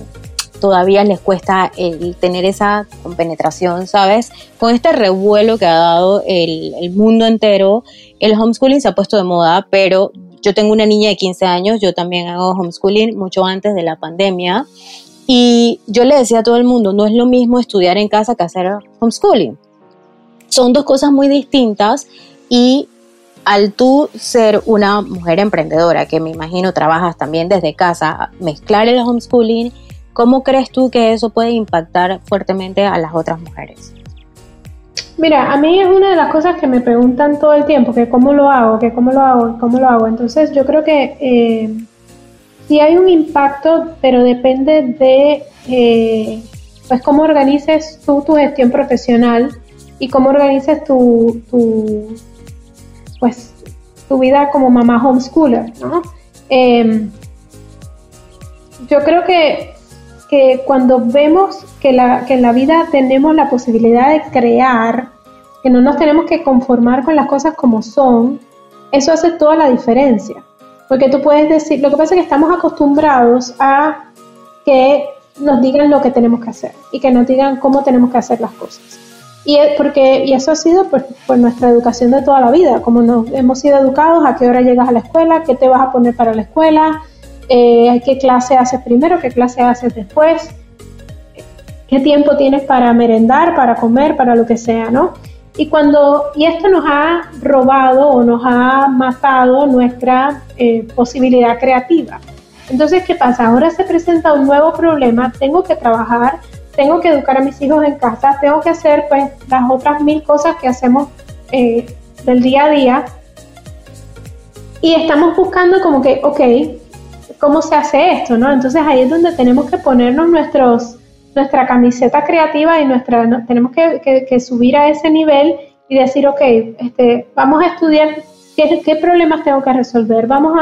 todavía 0.60 1.04
les 1.04 1.20
cuesta 1.20 1.72
el 1.76 2.16
tener 2.16 2.46
esa 2.46 2.88
compenetración, 3.04 3.88
¿sabes? 3.88 4.32
Con 4.60 4.74
este 4.74 4.92
revuelo 4.92 5.58
que 5.58 5.66
ha 5.66 5.76
dado 5.76 6.24
el, 6.26 6.92
mundo 6.92 7.26
entero, 7.26 7.84
el 8.20 8.34
homeschooling 8.34 8.80
se 8.80 8.88
ha 8.88 8.96
puesto 8.96 9.18
de 9.18 9.24
moda, 9.24 9.68
pero 9.70 10.12
yo 10.42 10.54
tengo 10.54 10.72
una 10.72 10.86
niña 10.86 11.10
de 11.10 11.18
15 11.18 11.46
años, 11.46 11.82
yo 11.82 11.94
también 11.94 12.28
hago 12.28 12.52
homeschooling 12.52 13.18
mucho 13.18 13.44
antes 13.44 13.76
de 13.76 13.84
la 13.84 13.98
pandemia. 13.98 14.66
Y 15.28 15.80
yo 15.88 16.06
le 16.06 16.16
decía 16.16 16.40
a 16.40 16.44
todo 16.44 16.58
el 16.58 16.66
mundo, 16.66 16.94
no 16.94 17.08
es 17.08 17.12
lo 17.12 17.26
mismo 17.26 17.60
estudiar 17.60 17.98
en 17.98 18.08
casa 18.08 18.36
que 18.36 18.44
hacer 18.44 18.72
homeschooling. 19.00 19.58
Son 20.48 20.72
dos 20.72 20.86
cosas 20.86 21.12
muy 21.12 21.28
distintas 21.28 22.08
y 22.48 22.88
al 23.46 23.72
tú 23.74 24.10
ser 24.16 24.62
una 24.66 25.02
mujer 25.02 25.40
emprendedora, 25.40 26.08
que 26.08 26.20
me 26.20 26.32
imagino 26.32 26.74
trabajas 26.74 27.18
también 27.18 27.48
desde 27.48 27.76
casa, 27.76 28.32
mezclar 28.40 28.88
el 28.88 29.00
homeschooling, 29.00 29.72
¿cómo 30.14 30.44
crees 30.44 30.72
tú 30.72 30.90
que 30.90 31.14
eso 31.14 31.30
puede 31.30 31.52
impactar 31.52 32.20
fuertemente 32.26 32.86
a 32.86 32.98
las 32.98 33.14
otras 33.14 33.40
mujeres? 33.40 33.94
Mira, 35.18 35.54
a 35.54 35.58
mí 35.58 35.80
es 35.80 35.88
una 35.88 36.10
de 36.10 36.16
las 36.16 36.32
cosas 36.32 36.60
que 36.60 36.68
me 36.68 36.82
preguntan 36.82 37.40
todo 37.40 37.54
el 37.54 37.66
tiempo, 37.66 37.94
que 37.94 38.10
cómo 38.10 38.34
lo 38.34 38.50
hago, 38.50 38.80
que 38.80 38.92
cómo 38.94 39.12
lo 39.14 39.22
hago, 39.22 39.58
cómo 39.60 39.80
lo 39.80 39.88
hago. 39.88 40.08
Entonces 40.08 40.52
yo 40.52 40.66
creo 40.66 40.84
que 40.84 41.16
eh, 41.22 41.74
sí 42.68 42.80
hay 42.80 42.98
un 42.98 43.08
impacto, 43.08 43.92
pero 44.02 44.24
depende 44.24 44.82
de 45.00 45.44
eh, 45.70 46.44
pues 46.88 47.02
cómo 47.02 47.24
organices 47.24 48.00
tú 48.06 48.24
tu 48.26 48.36
gestión 48.36 48.72
profesional 48.72 49.52
y 50.00 50.10
cómo 50.10 50.32
organices 50.32 50.84
tu, 50.84 51.42
tu 51.50 52.16
pues 53.26 53.52
tu 54.08 54.20
vida 54.20 54.52
como 54.52 54.70
mamá 54.70 55.04
homeschooler, 55.04 55.74
¿no? 55.80 56.04
Em, 56.48 57.10
yo 58.88 59.00
creo 59.04 59.24
que, 59.24 59.74
que, 60.30 60.62
cuando 60.68 61.00
vemos 61.04 61.66
que, 61.80 61.92
la, 61.92 62.24
que 62.28 62.36
en 62.36 62.44
la 62.44 62.52
vida 62.52 62.86
tenemos 62.92 63.34
la 63.34 63.50
posibilidad 63.50 64.12
de 64.12 64.22
crear, 64.30 65.10
que 65.64 65.72
no 65.72 65.82
nos 65.82 65.98
tenemos 65.98 66.26
que 66.26 66.44
conformar 66.44 67.04
con 67.04 67.16
las 67.16 67.26
cosas 67.26 67.56
como 67.56 67.82
son, 67.82 68.40
eso 68.92 69.12
hace 69.12 69.32
toda 69.32 69.56
la 69.56 69.72
diferencia. 69.72 70.44
Porque 70.88 71.10
tú 71.10 71.20
puedes 71.24 71.50
decir, 71.50 71.80
lo 71.80 71.90
que 71.90 71.98
pasa 71.98 72.14
es 72.14 72.20
que 72.20 72.26
estamos 72.26 72.56
acostumbrados 72.56 73.56
a 73.58 74.12
que 74.66 75.04
nos 75.40 75.64
digan 75.64 75.90
lo 75.90 76.00
que 76.00 76.12
tenemos 76.12 76.44
que 76.44 76.52
hacer 76.52 76.74
y 76.92 77.00
que 77.00 77.10
nos 77.10 77.26
digan 77.26 77.56
cómo 77.60 77.84
tenemos 77.84 78.12
que 78.12 78.20
hacer 78.20 78.40
las 78.40 78.52
cosas. 78.52 79.15
Y, 79.46 79.60
porque, 79.78 80.26
y 80.26 80.34
eso 80.34 80.52
ha 80.52 80.56
sido 80.56 80.86
pues, 80.90 81.04
por 81.28 81.38
nuestra 81.38 81.70
educación 81.70 82.10
de 82.10 82.24
toda 82.24 82.42
la 82.42 82.50
vida, 82.50 82.82
como 82.82 83.04
nos 83.04 83.32
hemos 83.32 83.60
sido 83.60 83.78
educados, 83.78 84.26
a 84.26 84.36
qué 84.36 84.48
hora 84.48 84.62
llegas 84.62 84.90
a 84.90 84.92
la 84.92 85.00
escuela, 85.00 85.44
qué 85.46 85.54
te 85.56 85.68
vas 85.68 85.82
a 85.82 85.92
poner 85.92 86.16
para 86.16 86.34
la 86.34 86.42
escuela, 86.42 87.04
eh, 87.48 88.02
qué 88.04 88.18
clase 88.18 88.58
haces 88.58 88.82
primero, 88.82 89.20
qué 89.20 89.30
clase 89.30 89.62
haces 89.62 89.94
después, 89.94 90.50
qué 91.88 92.00
tiempo 92.00 92.36
tienes 92.38 92.64
para 92.64 92.92
merendar, 92.94 93.56
para 93.56 93.76
comer, 93.76 94.16
para 94.16 94.36
lo 94.36 94.48
que 94.48 94.58
sea, 94.58 94.90
¿no? 94.90 95.14
Y 95.58 95.68
cuando 95.68 96.24
y 96.36 96.46
esto 96.46 96.68
nos 96.68 96.84
ha 96.88 97.30
robado 97.42 98.10
o 98.10 98.24
nos 98.24 98.42
ha 98.44 98.88
matado 98.88 99.68
nuestra 99.68 100.42
eh, 100.58 100.88
posibilidad 100.96 101.60
creativa. 101.60 102.20
Entonces, 102.70 103.04
¿qué 103.06 103.14
pasa? 103.14 103.46
Ahora 103.46 103.70
se 103.70 103.84
presenta 103.84 104.34
un 104.34 104.48
nuevo 104.48 104.74
problema, 104.74 105.32
tengo 105.38 105.64
que 105.64 105.76
trabajar, 105.76 106.40
tengo 106.76 107.00
que 107.00 107.10
educar 107.10 107.38
a 107.38 107.42
mis 107.42 107.62
hijos 107.62 107.84
en 107.84 107.96
casa, 107.96 108.38
tengo 108.42 108.62
que 108.62 108.70
hacer 108.70 109.06
pues 109.10 109.32
las 109.50 109.70
otras 109.70 110.02
mil 110.02 110.24
cosas 110.24 110.56
que 110.58 110.68
hacemos 110.68 111.10
eh, 111.52 111.86
del 112.24 112.42
día 112.42 112.66
a 112.66 112.70
día. 112.70 113.06
Y 114.82 114.94
estamos 114.94 115.36
buscando 115.36 115.82
como 115.82 116.02
que, 116.02 116.22
ok, 116.24 116.40
¿cómo 117.40 117.62
se 117.62 117.76
hace 117.76 118.12
esto? 118.12 118.38
¿no? 118.38 118.52
Entonces 118.52 118.82
ahí 118.86 119.02
es 119.02 119.10
donde 119.10 119.32
tenemos 119.32 119.70
que 119.70 119.78
ponernos 119.78 120.28
nuestra 120.28 121.68
camiseta 121.68 122.24
creativa 122.24 122.80
y 122.80 122.86
nuestra, 122.86 123.46
tenemos 123.48 123.72
que, 123.72 124.40
subir 124.40 124.78
a 124.78 124.90
ese 124.90 125.10
nivel 125.10 125.56
y 125.88 125.98
decir, 125.98 126.28
ok, 126.28 126.42
este, 126.42 127.28
vamos 127.36 127.64
a 127.64 127.68
estudiar 127.68 128.24
qué, 128.56 128.96
problemas 129.02 129.44
tengo 129.44 129.62
que 129.62 129.74
resolver, 129.74 130.28
vamos 130.28 130.60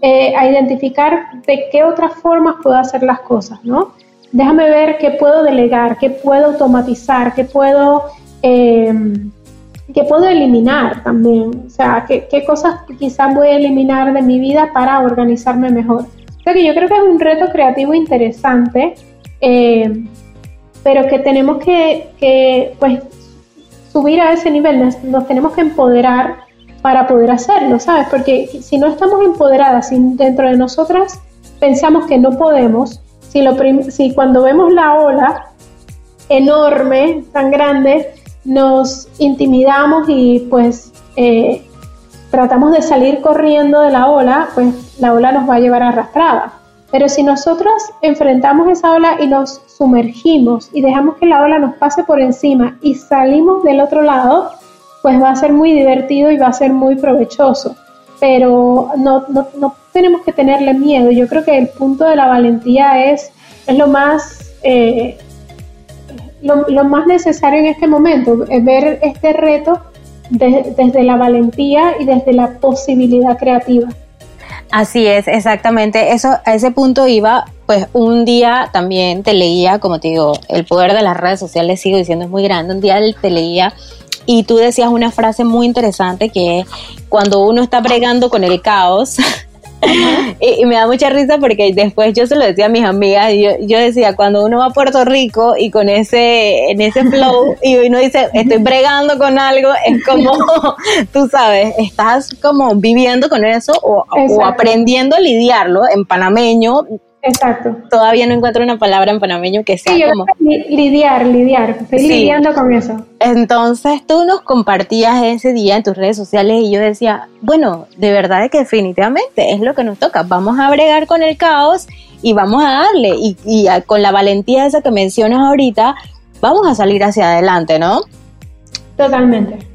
eh, 0.00 0.34
a, 0.36 0.48
identificar 0.48 1.42
de 1.46 1.68
qué 1.70 1.84
otras 1.84 2.14
formas 2.14 2.56
puedo 2.62 2.76
hacer 2.76 3.02
las 3.02 3.20
cosas, 3.20 3.62
¿no? 3.64 3.92
Déjame 4.34 4.68
ver 4.68 4.98
qué 4.98 5.12
puedo 5.12 5.42
delegar, 5.42 5.96
qué 5.96 6.10
puedo 6.10 6.46
automatizar, 6.46 7.34
qué 7.34 7.44
puedo, 7.44 8.04
em, 8.42 9.30
qué 9.94 10.04
puedo 10.04 10.26
eliminar 10.26 11.02
también, 11.02 11.64
o 11.66 11.70
sea, 11.70 12.04
qué, 12.06 12.26
qué 12.30 12.44
cosas 12.44 12.80
quizás 12.98 13.34
voy 13.34 13.46
a 13.46 13.56
eliminar 13.56 14.12
de 14.12 14.20
mi 14.20 14.38
vida 14.38 14.70
para 14.74 15.00
organizarme 15.00 15.70
mejor. 15.70 16.02
O 16.02 16.42
sea 16.44 16.52
que 16.52 16.66
yo 16.66 16.74
creo 16.74 16.88
que 16.88 16.96
es 16.96 17.02
un 17.02 17.18
reto 17.18 17.46
creativo 17.50 17.94
interesante 17.94 18.94
eh, 19.40 20.04
pero 20.82 21.06
que 21.08 21.18
tenemos 21.18 21.62
que, 21.64 22.74
pues, 22.78 23.00
subir 23.92 24.20
a 24.20 24.32
ese 24.32 24.50
nivel, 24.50 24.90
nos, 25.04 25.26
tenemos 25.26 25.52
que 25.52 25.62
empoderar 25.62 26.36
para 26.82 27.06
poder 27.06 27.30
hacerlo, 27.30 27.78
¿sabes? 27.78 28.06
Porque 28.10 28.46
si 28.62 28.78
no 28.78 28.88
estamos 28.88 29.22
empoderadas, 29.24 29.90
dentro 29.90 30.48
de 30.48 30.56
nosotras 30.56 31.20
pensamos 31.60 32.06
que 32.06 32.18
no 32.18 32.38
podemos, 32.38 33.00
si, 33.90 34.14
cuando 34.14 34.42
vemos 34.42 34.72
la 34.72 34.94
ola 34.94 35.46
enorme, 36.28 37.24
tan 37.32 37.50
grande, 37.50 38.14
nos 38.44 39.08
intimidamos 39.18 40.08
y 40.08 40.46
pues 40.50 40.92
eh, 41.16 41.66
tratamos 42.30 42.72
de 42.72 42.82
salir 42.82 43.20
corriendo 43.20 43.80
de 43.80 43.90
la 43.90 44.08
ola, 44.08 44.48
pues 44.54 44.98
la 44.98 45.12
ola 45.12 45.32
nos 45.32 45.48
va 45.48 45.56
a 45.56 45.60
llevar 45.60 45.82
arrastrada. 45.82 46.52
Pero 46.90 47.08
si 47.08 47.24
nosotros 47.24 47.72
enfrentamos 48.02 48.68
esa 48.68 48.92
ola 48.92 49.16
y 49.20 49.26
nos 49.26 49.60
sumergimos 49.66 50.70
y 50.72 50.80
dejamos 50.80 51.16
que 51.16 51.26
la 51.26 51.42
ola 51.42 51.58
nos 51.58 51.74
pase 51.76 52.04
por 52.04 52.20
encima 52.20 52.78
y 52.82 52.94
salimos 52.94 53.64
del 53.64 53.80
otro 53.80 54.02
lado, 54.02 54.50
pues 55.02 55.20
va 55.20 55.30
a 55.30 55.36
ser 55.36 55.52
muy 55.52 55.72
divertido 55.72 56.30
y 56.30 56.38
va 56.38 56.46
a 56.46 56.52
ser 56.52 56.72
muy 56.72 56.96
provechoso. 56.96 57.74
Pero 58.20 58.90
no, 58.96 59.24
tenemos 59.94 60.22
que 60.22 60.32
tenerle 60.32 60.74
miedo. 60.74 61.10
Yo 61.12 61.28
creo 61.28 61.44
que 61.44 61.56
el 61.56 61.68
punto 61.68 62.04
de 62.04 62.16
la 62.16 62.26
valentía 62.26 63.12
es, 63.12 63.30
es 63.66 63.78
lo 63.78 63.86
más... 63.86 64.52
Eh, 64.62 65.16
lo, 66.42 66.84
más 66.84 67.06
necesario 67.06 67.60
en 67.60 67.66
este 67.66 67.86
momento, 67.86 68.44
es 68.50 68.62
ver 68.62 68.98
este 69.02 69.32
reto 69.32 69.80
desde 70.28 71.02
la 71.02 71.16
valentía 71.16 71.94
y 71.98 72.04
desde 72.04 72.34
la 72.34 72.58
posibilidad 72.58 73.38
creativa. 73.38 73.88
Así 74.70 75.06
es, 75.06 75.26
exactamente. 75.26 76.12
Eso, 76.12 76.36
a 76.44 76.54
ese 76.54 76.70
punto 76.70 77.06
iba, 77.08 77.46
pues 77.64 77.86
un 77.94 78.26
día 78.26 78.68
también 78.74 79.22
te 79.22 79.32
leía, 79.32 79.78
como 79.78 80.00
te 80.00 80.08
digo, 80.08 80.34
el 80.48 80.66
poder 80.66 80.92
de 80.92 81.00
las 81.00 81.16
redes 81.16 81.40
sociales, 81.40 81.80
sigo 81.80 81.96
diciendo, 81.96 82.26
es 82.26 82.30
muy 82.30 82.42
grande. 82.42 82.74
Un 82.74 82.82
día 82.82 82.98
te 83.22 83.30
leía 83.30 83.72
y 84.26 84.42
tú 84.42 84.56
decías 84.56 84.88
una 84.88 85.10
frase 85.10 85.44
muy 85.44 85.64
interesante 85.64 86.28
que 86.28 86.60
es 86.60 86.66
cuando 87.08 87.42
uno 87.44 87.62
está 87.62 87.80
bregando 87.80 88.28
con 88.28 88.44
el 88.44 88.60
caos, 88.60 89.16
y, 90.40 90.64
me 90.64 90.76
da 90.76 90.86
mucha 90.86 91.10
risa 91.10 91.38
porque 91.38 91.72
después 91.74 92.12
yo 92.14 92.26
se 92.26 92.36
lo 92.36 92.44
decía 92.44 92.66
a 92.66 92.68
mis 92.68 92.84
amigas 92.84 93.32
y 93.32 93.42
yo, 93.66 93.78
decía, 93.78 94.16
cuando 94.16 94.44
uno 94.44 94.58
va 94.58 94.66
a 94.66 94.70
Puerto 94.70 95.04
Rico 95.04 95.54
y 95.58 95.70
con 95.70 95.88
ese, 95.88 96.70
en 96.70 96.80
ese 96.80 97.04
flow 97.04 97.56
y 97.62 97.76
uno 97.76 97.98
dice, 97.98 98.28
estoy 98.32 98.58
bregando 98.58 99.18
con 99.18 99.38
algo, 99.38 99.70
es 99.86 100.04
como, 100.04 100.32
tú 101.12 101.28
sabes, 101.28 101.74
estás 101.78 102.30
como 102.40 102.74
viviendo 102.74 103.28
con 103.28 103.44
eso 103.44 103.72
o, 103.82 104.04
o 104.10 104.44
aprendiendo 104.44 105.16
a 105.16 105.20
lidiarlo 105.20 105.82
en 105.88 106.04
panameño, 106.04 106.84
Exacto. 107.24 107.74
Todavía 107.90 108.26
no 108.26 108.34
encuentro 108.34 108.62
una 108.62 108.78
palabra 108.78 109.10
en 109.10 109.18
panameño 109.18 109.64
que 109.64 109.78
sea 109.78 109.94
sí, 109.94 110.02
como... 110.02 110.26
Lidiar, 110.38 111.26
lidiar, 111.26 111.70
estoy 111.70 112.06
lidiando 112.06 112.52
con 112.52 112.70
eso. 112.72 112.96
Entonces 113.18 114.06
tú 114.06 114.24
nos 114.26 114.42
compartías 114.42 115.22
ese 115.24 115.54
día 115.54 115.76
en 115.76 115.82
tus 115.82 115.96
redes 115.96 116.18
sociales 116.18 116.62
y 116.62 116.70
yo 116.70 116.80
decía, 116.80 117.28
bueno, 117.40 117.86
de 117.96 118.12
verdad 118.12 118.44
es 118.44 118.50
que 118.50 118.58
definitivamente 118.58 119.52
es 119.52 119.60
lo 119.60 119.74
que 119.74 119.84
nos 119.84 119.98
toca, 119.98 120.22
vamos 120.22 120.58
a 120.58 120.70
bregar 120.70 121.06
con 121.06 121.22
el 121.22 121.38
caos 121.38 121.86
y 122.20 122.34
vamos 122.34 122.62
a 122.62 122.70
darle 122.70 123.14
y, 123.16 123.38
y 123.46 123.66
con 123.86 124.02
la 124.02 124.12
valentía 124.12 124.66
esa 124.66 124.82
que 124.82 124.90
mencionas 124.90 125.46
ahorita, 125.46 125.94
vamos 126.42 126.66
a 126.66 126.74
salir 126.74 127.02
hacia 127.04 127.32
adelante, 127.32 127.78
¿no? 127.78 128.02
Totalmente. 128.98 129.66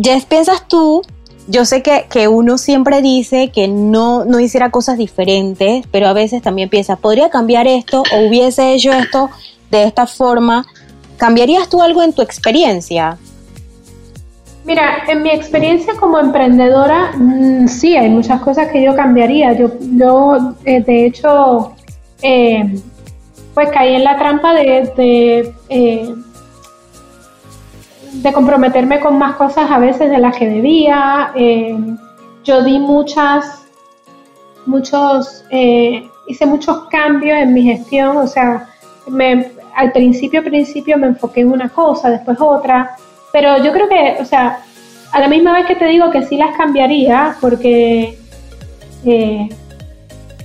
Jess, 0.00 0.24
¿piensas 0.26 0.66
tú 0.68 1.02
yo 1.46 1.64
sé 1.64 1.82
que, 1.82 2.06
que, 2.10 2.28
uno 2.28 2.58
siempre 2.58 3.02
dice 3.02 3.50
que 3.50 3.68
no, 3.68 4.24
no 4.24 4.40
hiciera 4.40 4.70
cosas 4.70 4.98
diferentes, 4.98 5.86
pero 5.90 6.08
a 6.08 6.12
veces 6.12 6.42
también 6.42 6.68
piensa, 6.68 6.96
podría 6.96 7.30
cambiar 7.30 7.66
esto 7.66 8.02
o 8.12 8.26
hubiese 8.26 8.74
hecho 8.74 8.92
esto 8.92 9.30
de 9.70 9.84
esta 9.84 10.06
forma. 10.06 10.66
¿Cambiarías 11.16 11.68
tú 11.68 11.82
algo 11.82 12.02
en 12.02 12.12
tu 12.12 12.22
experiencia? 12.22 13.18
Mira, 14.64 15.04
en 15.08 15.22
mi 15.22 15.30
experiencia 15.30 15.94
como 16.00 16.18
emprendedora, 16.18 17.12
mm, 17.16 17.68
sí, 17.68 17.96
hay 17.96 18.08
muchas 18.08 18.40
cosas 18.40 18.68
que 18.68 18.82
yo 18.82 18.96
cambiaría. 18.96 19.52
Yo, 19.52 19.68
eh, 20.64 20.80
de 20.80 21.06
hecho, 21.06 21.72
eh, 22.22 22.74
pues 23.52 23.68
caí 23.70 23.94
en 23.94 24.04
la 24.04 24.16
trampa 24.16 24.54
de, 24.54 25.52
eh, 25.68 26.14
de 28.22 28.32
comprometerme 28.32 29.00
con 29.00 29.18
más 29.18 29.36
cosas 29.36 29.70
a 29.70 29.78
veces 29.78 30.10
de 30.10 30.18
las 30.18 30.36
que 30.36 30.48
debía. 30.48 31.32
Eh, 31.34 31.76
yo 32.44 32.62
di 32.62 32.78
muchas, 32.78 33.66
muchos, 34.66 35.44
eh, 35.50 36.08
hice 36.26 36.46
muchos 36.46 36.84
cambios 36.88 37.38
en 37.38 37.52
mi 37.52 37.62
gestión, 37.62 38.16
o 38.16 38.26
sea, 38.26 38.68
me, 39.08 39.52
al 39.74 39.92
principio, 39.92 40.44
principio 40.44 40.98
me 40.98 41.08
enfoqué 41.08 41.40
en 41.40 41.52
una 41.52 41.68
cosa, 41.68 42.10
después 42.10 42.38
otra, 42.40 42.96
pero 43.32 43.62
yo 43.62 43.72
creo 43.72 43.88
que, 43.88 44.16
o 44.20 44.24
sea, 44.24 44.60
a 45.12 45.20
la 45.20 45.28
misma 45.28 45.52
vez 45.52 45.66
que 45.66 45.76
te 45.76 45.86
digo 45.86 46.10
que 46.10 46.24
sí 46.24 46.36
las 46.36 46.56
cambiaría, 46.56 47.36
porque, 47.40 48.18
eh, 49.04 49.48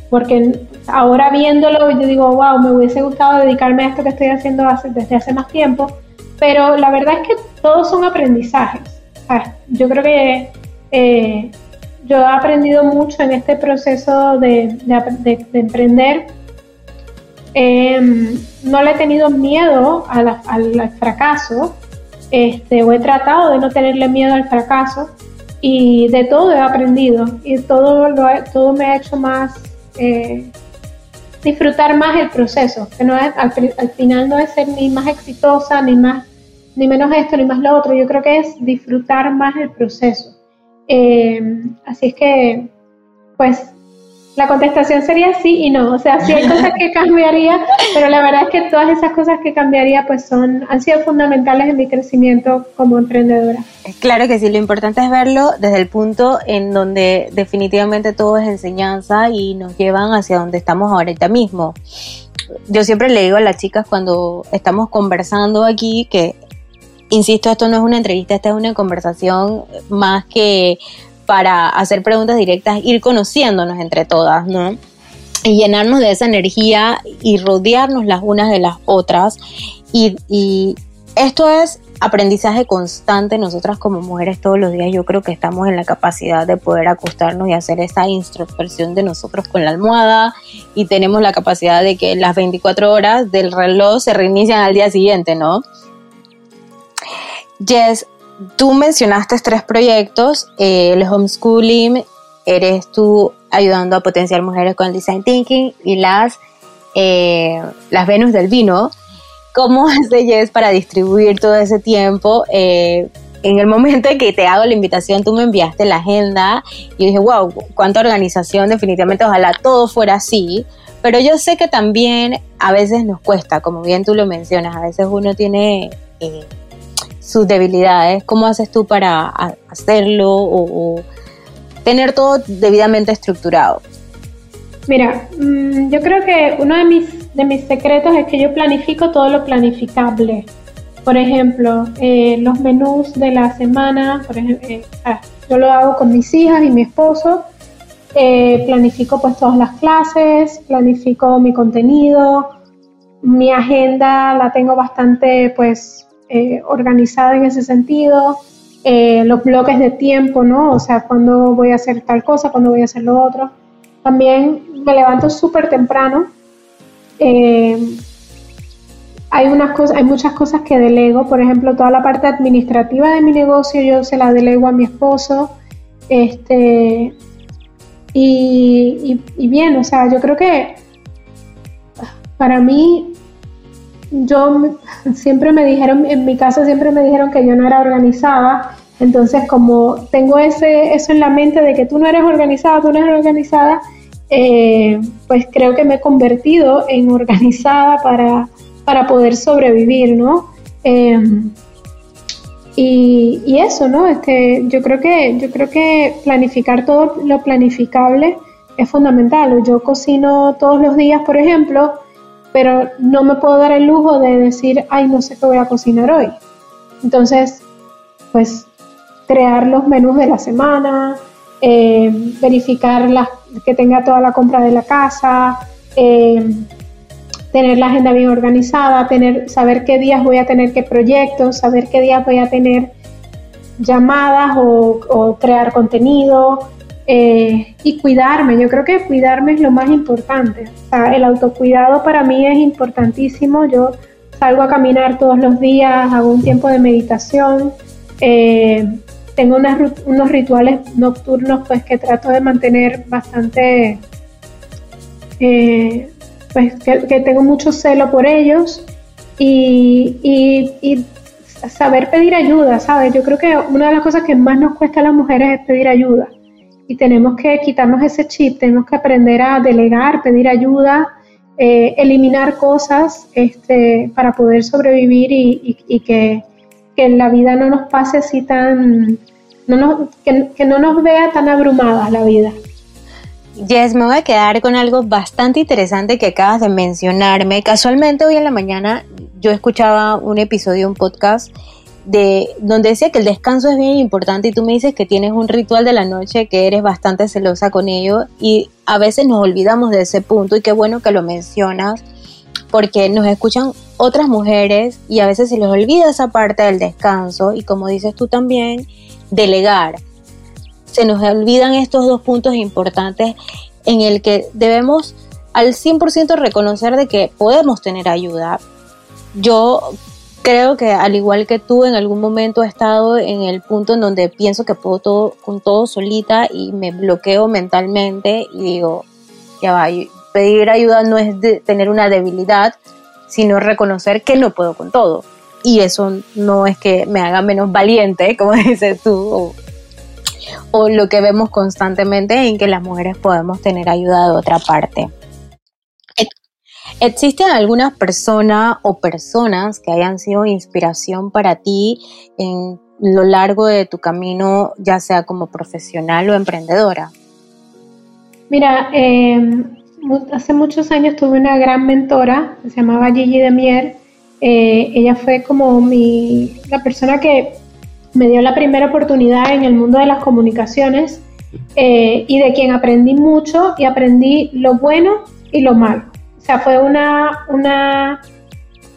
porque 0.09 0.67
ahora 0.87 1.29
viéndolo, 1.31 1.91
yo 1.91 2.07
digo, 2.07 2.31
wow, 2.35 2.59
me 2.59 2.71
hubiese 2.71 3.01
gustado 3.01 3.39
dedicarme 3.39 3.83
a 3.83 3.87
esto 3.89 4.03
que 4.03 4.09
estoy 4.09 4.27
haciendo 4.27 4.63
desde 4.85 5.15
hace 5.15 5.33
más 5.33 5.47
tiempo, 5.47 5.91
pero 6.39 6.77
la 6.77 6.89
verdad 6.89 7.15
es 7.21 7.27
que 7.27 7.35
todos 7.61 7.89
son 7.89 8.03
aprendizajes. 8.03 9.01
yo 9.67 9.87
creo 9.89 10.03
que 10.03 10.49
eh, 10.91 11.51
yo 12.05 12.17
he 12.17 12.25
aprendido 12.25 12.83
mucho 12.83 13.21
en 13.21 13.31
este 13.31 13.55
proceso 13.55 14.39
de, 14.39 14.77
emprender. 15.53 16.27
Em, 17.53 18.39
no 18.63 18.81
le 18.83 18.91
he 18.91 18.95
tenido 18.95 19.29
miedo 19.29 20.05
al 20.09 20.91
fracaso, 20.99 21.75
este, 22.31 22.83
o 22.83 22.91
he 22.91 22.99
tratado 22.99 23.51
de 23.51 23.57
no 23.57 23.69
tenerle 23.69 24.07
miedo 24.07 24.35
al 24.35 24.47
fracaso 24.47 25.09
y 25.61 26.07
de 26.09 26.25
todo 26.25 26.51
he 26.51 26.59
aprendido 26.59 27.25
y 27.43 27.57
todo, 27.59 28.09
lo, 28.09 28.27
todo 28.53 28.73
me 28.73 28.85
ha 28.85 28.97
hecho 28.97 29.17
más 29.17 29.59
eh, 29.97 30.49
disfrutar 31.43 31.97
más 31.97 32.19
el 32.19 32.29
proceso, 32.29 32.87
que 32.97 33.03
no 33.03 33.15
es, 33.15 33.33
al, 33.37 33.51
final 33.91 34.29
no 34.29 34.37
es 34.37 34.51
ser 34.51 34.67
ni 34.67 34.89
más 34.89 35.07
exitosa, 35.07 35.81
ni 35.81 35.95
más 35.95 36.25
ni 36.75 36.87
menos 36.87 37.11
esto, 37.13 37.35
ni 37.35 37.45
más 37.45 37.59
lo 37.59 37.77
otro, 37.77 37.93
yo 37.93 38.07
creo 38.07 38.21
que 38.21 38.39
es 38.39 38.55
disfrutar 38.63 39.33
más 39.33 39.55
el 39.57 39.69
proceso. 39.71 40.35
Eh, 40.87 41.61
así 41.85 42.07
es 42.07 42.15
que, 42.15 42.69
pues, 43.35 43.73
la 44.39 44.47
contestación 44.47 45.01
sería 45.01 45.33
sí 45.41 45.65
y 45.65 45.69
no. 45.69 45.93
O 45.93 45.99
sea, 45.99 46.25
sí 46.25 46.31
hay 46.31 46.47
cosas 46.47 46.71
que 46.79 46.91
cambiaría, 46.93 47.59
pero 47.93 48.07
la 48.07 48.21
verdad 48.21 48.43
es 48.43 48.49
que 48.49 48.69
todas 48.69 48.87
esas 48.97 49.11
cosas 49.11 49.39
que 49.43 49.53
cambiaría 49.53 50.05
pues 50.07 50.29
son, 50.29 50.65
han 50.69 50.81
sido 50.81 51.01
fundamentales 51.01 51.67
en 51.67 51.75
mi 51.75 51.89
crecimiento 51.89 52.65
como 52.77 52.97
emprendedora. 52.97 53.59
Claro 53.99 54.29
que 54.29 54.39
sí, 54.39 54.49
lo 54.49 54.57
importante 54.57 55.03
es 55.03 55.09
verlo 55.09 55.51
desde 55.59 55.81
el 55.81 55.89
punto 55.89 56.39
en 56.47 56.71
donde 56.71 57.27
definitivamente 57.33 58.13
todo 58.13 58.37
es 58.37 58.47
enseñanza 58.47 59.29
y 59.29 59.55
nos 59.55 59.75
llevan 59.77 60.13
hacia 60.13 60.39
donde 60.39 60.57
estamos 60.57 60.89
ahorita 60.89 61.27
mismo. 61.27 61.73
Yo 62.69 62.85
siempre 62.85 63.09
le 63.09 63.23
digo 63.23 63.35
a 63.35 63.41
las 63.41 63.57
chicas 63.57 63.85
cuando 63.89 64.45
estamos 64.53 64.87
conversando 64.87 65.65
aquí 65.65 66.07
que, 66.09 66.35
insisto, 67.09 67.51
esto 67.51 67.67
no 67.67 67.75
es 67.75 67.83
una 67.83 67.97
entrevista, 67.97 68.35
esta 68.35 68.49
es 68.49 68.55
una 68.55 68.73
conversación 68.73 69.65
más 69.89 70.23
que 70.25 70.79
para 71.29 71.69
hacer 71.69 72.01
preguntas 72.01 72.37
directas, 72.37 72.79
ir 72.83 73.01
conociéndonos 73.01 73.77
entre 73.77 74.03
todas, 74.03 74.47
¿no? 74.47 74.75
Y 75.43 75.57
llenarnos 75.59 75.99
de 75.99 76.09
esa 76.09 76.25
energía 76.25 77.03
y 77.21 77.37
rodearnos 77.37 78.05
las 78.05 78.21
unas 78.23 78.49
de 78.49 78.57
las 78.57 78.77
otras. 78.85 79.37
Y, 79.93 80.75
esto 81.15 81.47
es 81.47 81.81
aprendizaje 81.99 82.65
constante. 82.65 83.37
Nosotras 83.37 83.77
como 83.77 84.01
mujeres 84.01 84.41
todos 84.41 84.57
los 84.57 84.71
días 84.71 84.87
yo 84.91 85.05
creo 85.05 85.21
que 85.21 85.31
estamos 85.31 85.67
en 85.67 85.75
la 85.75 85.83
capacidad 85.83 86.47
de 86.47 86.57
poder 86.57 86.87
acostarnos 86.87 87.47
y 87.47 87.53
hacer 87.53 87.79
esa 87.79 88.07
introspección 88.07 88.95
de 88.95 89.03
nosotros 89.03 89.47
con 89.47 89.63
la 89.63 89.69
almohada 89.69 90.33
y 90.73 90.85
tenemos 90.85 91.21
la 91.21 91.31
capacidad 91.31 91.83
de 91.83 91.95
que 91.95 92.15
las 92.15 92.35
24 92.35 92.91
horas 92.91 93.31
del 93.31 93.51
reloj 93.51 94.01
se 94.01 94.15
reinician 94.15 94.61
al 94.61 94.73
día 94.73 94.89
siguiente, 94.89 95.35
¿no? 95.35 95.61
Jess, 97.63 98.07
tú 98.55 98.73
mencionaste 98.73 99.37
tres 99.39 99.63
proyectos, 99.63 100.47
eh, 100.57 100.93
el 100.93 101.03
homeschooling, 101.03 102.03
eres 102.45 102.91
tú 102.91 103.33
ayudando 103.51 103.95
a 103.95 103.99
potenciar 104.01 104.41
mujeres 104.41 104.75
con 104.75 104.87
el 104.87 104.93
design 104.93 105.23
thinking 105.23 105.73
y 105.83 105.97
las, 105.97 106.39
eh, 106.95 107.61
las 107.89 108.07
Venus 108.07 108.33
del 108.33 108.47
vino. 108.47 108.91
¿Cómo 109.53 109.87
hace 109.89 110.25
Jess 110.25 110.51
para 110.51 110.69
distribuir 110.69 111.39
todo 111.39 111.55
ese 111.55 111.79
tiempo? 111.79 112.45
Eh, 112.51 113.09
en 113.41 113.59
el 113.59 113.67
momento 113.67 114.09
en 114.09 114.17
que 114.17 114.33
te 114.33 114.45
hago 114.45 114.65
la 114.65 114.73
invitación, 114.73 115.23
tú 115.23 115.33
me 115.33 115.43
enviaste 115.43 115.85
la 115.85 115.97
agenda 115.97 116.63
y 116.97 117.05
dije, 117.05 117.19
wow, 117.19 117.53
cuánta 117.73 118.01
organización, 118.01 118.69
definitivamente, 118.69 119.23
ojalá 119.23 119.53
todo 119.61 119.87
fuera 119.87 120.15
así. 120.15 120.65
Pero 121.01 121.19
yo 121.19 121.37
sé 121.37 121.55
que 121.55 121.69
también 121.69 122.41
a 122.59 122.73
veces 122.73 123.05
nos 123.05 123.21
cuesta, 123.21 123.61
como 123.61 123.81
bien 123.81 124.03
tú 124.03 124.13
lo 124.13 124.25
mencionas, 124.25 124.75
a 124.75 124.81
veces 124.81 125.07
uno 125.09 125.33
tiene 125.33 125.89
sus 127.29 127.47
debilidades, 127.47 128.23
¿cómo 128.23 128.47
haces 128.47 128.71
tú 128.71 128.85
para 128.85 129.27
hacerlo 129.69 130.31
o, 130.31 131.01
tener 131.83 132.13
todo 132.13 132.39
debidamente 132.47 133.11
estructurado? 133.11 133.81
Mira, 134.87 135.27
mm, 135.39 135.89
yo 135.89 136.01
creo 136.01 136.25
que 136.25 136.57
uno 136.59 136.75
de 136.75 136.85
mis, 136.85 137.35
de 137.35 137.45
mis 137.45 137.65
secretos 137.65 138.15
es 138.15 138.25
que 138.25 138.39
yo 138.39 138.53
planifico 138.53 139.11
todo 139.11 139.29
lo 139.29 139.45
planificable. 139.45 140.45
Por 141.05 141.15
ejemplo, 141.17 141.85
eh, 142.01 142.37
los 142.39 142.59
menús 142.59 143.13
de 143.13 143.31
la 143.31 143.55
semana, 143.55 144.23
por 144.25 144.37
ejemplo, 144.37 144.67
eh, 144.67 144.83
yo 145.49 145.57
lo 145.57 145.71
hago 145.71 145.95
con 145.95 146.11
mis 146.11 146.33
hijas 146.33 146.63
y 146.63 146.69
mi 146.71 146.81
esposo. 146.81 147.43
Eh, 148.15 148.63
planifico 148.65 149.21
pues 149.21 149.37
todas 149.37 149.57
las 149.57 149.71
clases, 149.79 150.59
planifico 150.67 151.39
mi 151.39 151.53
contenido, 151.53 152.49
mi 153.21 153.51
agenda 153.51 154.33
la 154.33 154.51
tengo 154.51 154.75
bastante 154.75 155.53
pues 155.55 156.08
eh, 156.29 156.61
organizada 156.67 157.35
en 157.35 157.45
ese 157.45 157.63
sentido, 157.63 158.37
eh, 158.83 159.23
los 159.25 159.43
bloques 159.43 159.79
de 159.79 159.89
tiempo, 159.89 160.43
¿no? 160.43 160.71
O 160.71 160.79
sea, 160.79 161.01
cuando 161.01 161.55
voy 161.55 161.71
a 161.71 161.75
hacer 161.75 162.01
tal 162.01 162.23
cosa, 162.23 162.51
cuando 162.51 162.69
voy 162.69 162.81
a 162.81 162.85
hacer 162.85 163.03
lo 163.03 163.21
otro. 163.21 163.49
También 164.03 164.61
me 164.85 164.93
levanto 164.93 165.29
súper 165.29 165.69
temprano. 165.69 166.27
Eh, 167.17 167.97
hay, 169.31 169.47
unas 169.47 169.75
cosas, 169.75 169.97
hay 169.97 170.03
muchas 170.03 170.33
cosas 170.33 170.61
que 170.61 170.77
delego, 170.77 171.27
por 171.27 171.41
ejemplo, 171.41 171.75
toda 171.75 171.91
la 171.91 172.03
parte 172.03 172.27
administrativa 172.27 173.09
de 173.09 173.21
mi 173.21 173.31
negocio 173.31 173.81
yo 173.81 174.03
se 174.03 174.15
la 174.15 174.31
delego 174.31 174.67
a 174.67 174.71
mi 174.71 174.83
esposo. 174.83 175.51
Este, 176.07 177.13
y, 178.13 179.19
y 179.35 179.47
bien, 179.47 179.75
o 179.77 179.83
sea, 179.83 180.11
yo 180.11 180.19
creo 180.21 180.37
que 180.37 180.75
para 182.37 182.61
mí 182.61 183.13
yo 184.11 184.77
siempre 185.13 185.51
me 185.51 185.65
dijeron, 185.65 186.05
en 186.05 186.25
mi 186.25 186.37
casa 186.37 186.65
siempre 186.65 186.91
me 186.91 187.03
dijeron 187.03 187.31
que 187.31 187.45
yo 187.45 187.55
no 187.55 187.67
era 187.67 187.81
organizada, 187.81 188.75
entonces 188.99 189.47
como 189.47 189.95
tengo 190.11 190.37
ese, 190.37 190.93
eso 190.93 191.11
en 191.11 191.19
la 191.19 191.29
mente 191.29 191.61
de 191.61 191.73
que 191.73 191.85
tú 191.85 191.99
no 191.99 192.07
eres 192.07 192.23
organizada, 192.23 192.81
tú 192.81 192.91
no 192.91 192.99
eres 192.99 193.17
organizada, 193.19 193.81
eh, 194.29 194.99
pues 195.27 195.47
creo 195.51 195.75
que 195.75 195.85
me 195.85 195.95
he 195.95 196.01
convertido 196.01 196.85
en 196.87 197.11
organizada 197.11 198.01
para, 198.03 198.49
para 198.85 199.07
poder 199.07 199.35
sobrevivir, 199.35 200.17
¿no? 200.17 200.49
Em, 200.83 201.51
y, 202.75 203.41
y, 203.45 203.59
eso, 203.59 203.89
¿no? 203.89 204.07
Este, 204.07 204.63
yo 204.67 204.81
creo 204.81 205.01
que, 205.01 205.37
yo 205.37 205.51
creo 205.51 205.69
que 205.69 206.15
planificar 206.23 206.85
todo 206.85 207.17
lo 207.25 207.43
planificable 207.43 208.37
es 208.77 208.89
fundamental. 208.89 209.61
Yo 209.65 209.83
cocino 209.83 210.55
todos 210.57 210.81
los 210.81 210.95
días, 210.95 211.21
por 211.25 211.35
ejemplo, 211.35 211.93
pero 212.51 212.89
no 212.99 213.23
me 213.23 213.35
puedo 213.35 213.57
dar 213.57 213.71
el 213.71 213.85
lujo 213.85 214.19
de 214.19 214.39
decir, 214.39 214.85
ay, 214.89 215.07
no 215.07 215.21
sé 215.21 215.37
qué 215.37 215.45
voy 215.45 215.57
a 215.57 215.65
cocinar 215.65 216.11
hoy. 216.11 216.29
Entonces, 217.03 217.61
pues 218.31 218.65
crear 219.27 219.67
los 219.67 219.87
menús 219.87 220.17
de 220.17 220.27
la 220.27 220.39
semana, 220.39 221.15
eh, 221.61 222.11
verificar 222.41 223.09
que 223.65 223.75
tenga 223.75 224.03
toda 224.03 224.21
la 224.21 224.31
compra 224.31 224.61
de 224.61 224.71
la 224.71 224.83
casa, 224.83 225.59
eh, 225.95 226.43
tener 227.51 227.77
la 227.77 227.87
agenda 227.87 228.11
bien 228.11 228.29
organizada, 228.29 229.07
tener, 229.07 229.49
saber 229.49 229.85
qué 229.85 229.99
días 229.99 230.23
voy 230.23 230.37
a 230.37 230.45
tener 230.45 230.73
qué 230.73 230.83
proyectos, 230.83 231.57
saber 231.57 231.89
qué 231.89 232.01
días 232.01 232.25
voy 232.25 232.39
a 232.39 232.49
tener 232.49 232.91
llamadas 233.79 234.57
o 234.57 235.37
crear 235.39 235.71
contenido, 235.71 236.59
eh, 237.11 237.73
y 237.83 237.97
cuidarme. 237.97 238.61
Yo 238.61 238.69
creo 238.69 238.85
que 238.85 238.99
cuidarme 238.99 239.53
es 239.53 239.61
lo 239.61 239.71
más 239.71 239.89
importante. 239.89 240.65
El 241.11 241.23
autocuidado 241.23 242.03
para 242.03 242.23
mí 242.23 242.45
es 242.45 242.55
importantísimo. 242.59 243.65
Yo 243.65 243.93
salgo 244.39 244.61
a 244.61 244.67
caminar 244.67 245.17
todos 245.17 245.39
los 245.39 245.59
días, 245.59 246.13
hago 246.13 246.31
un 246.31 246.43
tiempo 246.43 246.67
de 246.67 246.77
meditación. 246.77 247.73
Eh, 248.21 248.87
tengo 249.33 249.57
unos 250.05 250.29
rituales 250.29 250.95
nocturnos 250.97 251.67
pues 251.67 251.83
que 251.83 251.97
trato 251.97 252.29
de 252.29 252.41
mantener 252.41 253.05
bastante, 253.07 253.97
eh, 255.39 256.11
pues 256.53 256.75
que, 256.75 257.21
tengo 257.21 257.41
mucho 257.41 257.71
celo 257.71 258.11
por 258.11 258.27
ellos 258.27 258.85
y, 259.39 261.05
saber 261.69 262.11
pedir 262.11 262.35
ayuda, 262.35 262.79
¿sabes? 262.79 263.13
Yo 263.15 263.23
creo 263.23 263.39
que 263.39 263.57
una 263.57 263.87
de 263.87 263.95
las 263.95 264.03
cosas 264.03 264.23
que 264.23 264.35
más 264.35 264.59
nos 264.59 264.75
cuesta 264.75 264.99
a 264.99 265.03
las 265.03 265.13
mujeres 265.13 265.59
es 265.59 265.65
pedir 265.65 265.87
ayuda 265.87 266.27
y 266.89 266.95
tenemos 266.95 267.35
que 267.35 267.61
quitarnos 267.63 268.01
ese 268.01 268.27
chip, 268.27 268.57
tenemos 268.57 268.87
que 268.87 268.95
aprender 268.95 269.43
a 269.43 269.59
delegar, 269.59 270.23
pedir 270.23 270.49
ayuda, 270.49 271.07
eh, 271.55 271.93
eliminar 271.99 272.57
cosas 272.57 273.27
este, 273.33 274.11
para 274.15 274.33
poder 274.33 274.63
sobrevivir 274.63 275.31
y, 275.31 275.99
que, 276.03 276.43
que, 276.95 277.09
la 277.09 277.29
vida 277.29 277.55
no 277.55 277.69
nos 277.69 277.87
pase 277.89 278.17
así 278.17 278.41
tan, 278.41 279.19
no 279.67 280.09
que, 280.25 280.49
que, 280.55 280.65
no 280.65 280.79
nos 280.79 281.03
vea 281.03 281.31
tan 281.31 281.47
abrumadas 281.47 282.09
la 282.09 282.23
vida. 282.23 282.51
Jess, 283.67 283.93
me 283.93 284.05
voy 284.05 284.17
a 284.17 284.23
quedar 284.23 284.59
con 284.59 284.75
algo 284.75 285.03
bastante 285.03 285.59
interesante 285.59 286.17
que 286.17 286.25
acabas 286.25 286.61
de 286.61 286.69
mencionarme. 286.69 287.61
Casualmente 287.61 288.25
hoy 288.25 288.35
en 288.35 288.45
la 288.45 288.51
mañana 288.51 289.05
yo 289.39 289.51
escuchaba 289.51 290.15
un 290.15 290.39
episodio, 290.39 290.87
un 290.87 290.95
podcast 290.95 291.55
de 292.09 292.49
donde 292.59 292.89
decía 292.89 293.11
que 293.11 293.19
el 293.19 293.25
descanso 293.25 293.69
es 293.69 293.77
bien 293.77 293.99
importante 293.99 294.47
y 294.47 294.51
tú 294.51 294.63
me 294.63 294.73
dices 294.73 294.95
que 294.95 295.05
tienes 295.05 295.31
un 295.31 295.47
ritual 295.47 295.85
de 295.85 295.93
la 295.93 296.05
noche 296.05 296.47
que 296.47 296.65
eres 296.65 296.81
bastante 296.81 297.27
celosa 297.27 297.69
con 297.69 297.87
ello 297.87 298.23
y 298.39 298.71
a 298.87 298.97
veces 298.97 299.27
nos 299.27 299.37
olvidamos 299.39 299.91
de 299.91 300.01
ese 300.01 300.21
punto 300.21 300.55
y 300.55 300.61
qué 300.61 300.71
bueno 300.71 301.01
que 301.01 301.11
lo 301.11 301.21
mencionas 301.21 302.03
porque 302.71 303.09
nos 303.09 303.27
escuchan 303.27 303.73
otras 303.97 304.27
mujeres 304.27 304.99
y 305.07 305.19
a 305.19 305.27
veces 305.27 305.49
se 305.49 305.59
les 305.59 305.67
olvida 305.67 306.09
esa 306.09 306.29
parte 306.29 306.63
del 306.63 306.79
descanso 306.79 307.53
y 307.53 307.61
como 307.61 307.87
dices 307.87 308.15
tú 308.15 308.27
también, 308.27 308.87
delegar. 309.29 309.97
Se 310.85 311.05
nos 311.05 311.21
olvidan 311.21 311.75
estos 311.75 312.07
dos 312.07 312.21
puntos 312.21 312.55
importantes 312.55 313.35
en 313.85 314.01
el 314.01 314.23
que 314.23 314.47
debemos 314.53 315.13
al 315.53 315.73
100% 315.73 316.35
reconocer 316.37 316.95
de 316.95 317.07
que 317.07 317.31
podemos 317.37 317.83
tener 317.83 318.09
ayuda. 318.09 318.59
Yo 319.35 319.93
creo 320.49 320.77
que 320.77 320.91
al 320.91 321.13
igual 321.13 321.45
que 321.45 321.59
tú 321.59 321.85
en 321.85 321.93
algún 321.93 322.19
momento 322.19 322.63
he 322.63 322.67
estado 322.67 323.19
en 323.19 323.43
el 323.43 323.61
punto 323.61 323.93
en 323.93 324.01
donde 324.01 324.29
pienso 324.29 324.65
que 324.65 324.73
puedo 324.73 324.97
todo 324.97 325.35
con 325.45 325.61
todo 325.61 325.85
solita 325.85 326.47
y 326.51 326.71
me 326.71 326.89
bloqueo 326.89 327.47
mentalmente 327.47 328.47
y 328.51 328.63
digo, 328.63 329.05
ya 329.61 329.73
va, 329.73 329.89
pedir 330.33 330.71
ayuda 330.71 331.03
no 331.03 331.19
es 331.19 331.35
tener 331.65 331.87
una 331.87 332.09
debilidad, 332.09 332.73
sino 333.27 333.59
reconocer 333.59 334.23
que 334.23 334.37
no 334.37 334.49
puedo 334.49 334.73
con 334.73 334.89
todo. 334.89 335.23
Y 335.63 335.81
eso 335.81 336.13
no 336.33 336.65
es 336.65 336.79
que 336.79 337.05
me 337.05 337.21
haga 337.21 337.43
menos 337.43 337.71
valiente, 337.71 338.35
como 338.37 338.53
dices 338.53 339.01
tú, 339.03 339.53
o, 340.71 340.89
lo 340.89 341.09
que 341.09 341.21
vemos 341.21 341.51
constantemente 341.51 342.47
en 342.47 342.57
que 342.57 342.65
las 342.65 342.81
mujeres 342.81 343.15
podemos 343.17 343.61
tener 343.61 343.87
ayuda 343.87 344.25
de 344.25 344.31
otra 344.31 344.57
parte. 344.57 345.09
¿Existen 346.99 347.49
algunas 347.49 347.93
personas 347.93 348.77
o 348.81 348.99
personas 348.99 349.79
que 349.79 349.91
hayan 349.91 350.19
sido 350.19 350.45
inspiración 350.45 351.31
para 351.31 351.55
ti 351.55 351.99
en 352.37 352.79
lo 352.99 353.23
largo 353.23 353.65
de 353.65 353.85
tu 353.85 353.99
camino, 353.99 354.73
ya 354.77 354.99
sea 354.99 355.23
como 355.23 355.47
profesional 355.47 356.29
o 356.29 356.33
emprendedora? 356.33 357.11
Mira, 358.49 358.89
eh, 358.93 359.63
hace 360.31 360.53
muchos 360.53 360.91
años 360.91 361.15
tuve 361.15 361.39
una 361.39 361.57
gran 361.57 361.85
mentora, 361.85 362.57
se 362.63 362.75
llamaba 362.77 363.13
Gigi 363.13 363.39
Demier. 363.39 363.95
Eh, 364.41 364.91
ella 364.95 365.15
fue 365.15 365.43
como 365.43 365.81
mi, 365.81 366.59
la 366.69 366.81
persona 366.81 367.19
que 367.19 367.53
me 368.13 368.29
dio 368.29 368.41
la 368.41 368.55
primera 368.55 368.87
oportunidad 368.87 369.53
en 369.53 369.63
el 369.63 369.73
mundo 369.73 369.99
de 369.99 370.05
las 370.05 370.23
comunicaciones 370.23 371.21
eh, 371.75 372.25
y 372.27 372.39
de 372.39 372.53
quien 372.53 372.71
aprendí 372.71 373.15
mucho 373.15 373.75
y 373.77 373.85
aprendí 373.85 374.49
lo 374.53 374.75
bueno 374.75 375.25
y 375.51 375.61
lo 375.61 375.73
malo. 375.73 376.03
Sea, 376.49 376.61
fue 376.61 376.79
una, 376.79 377.45
una 377.47 378.21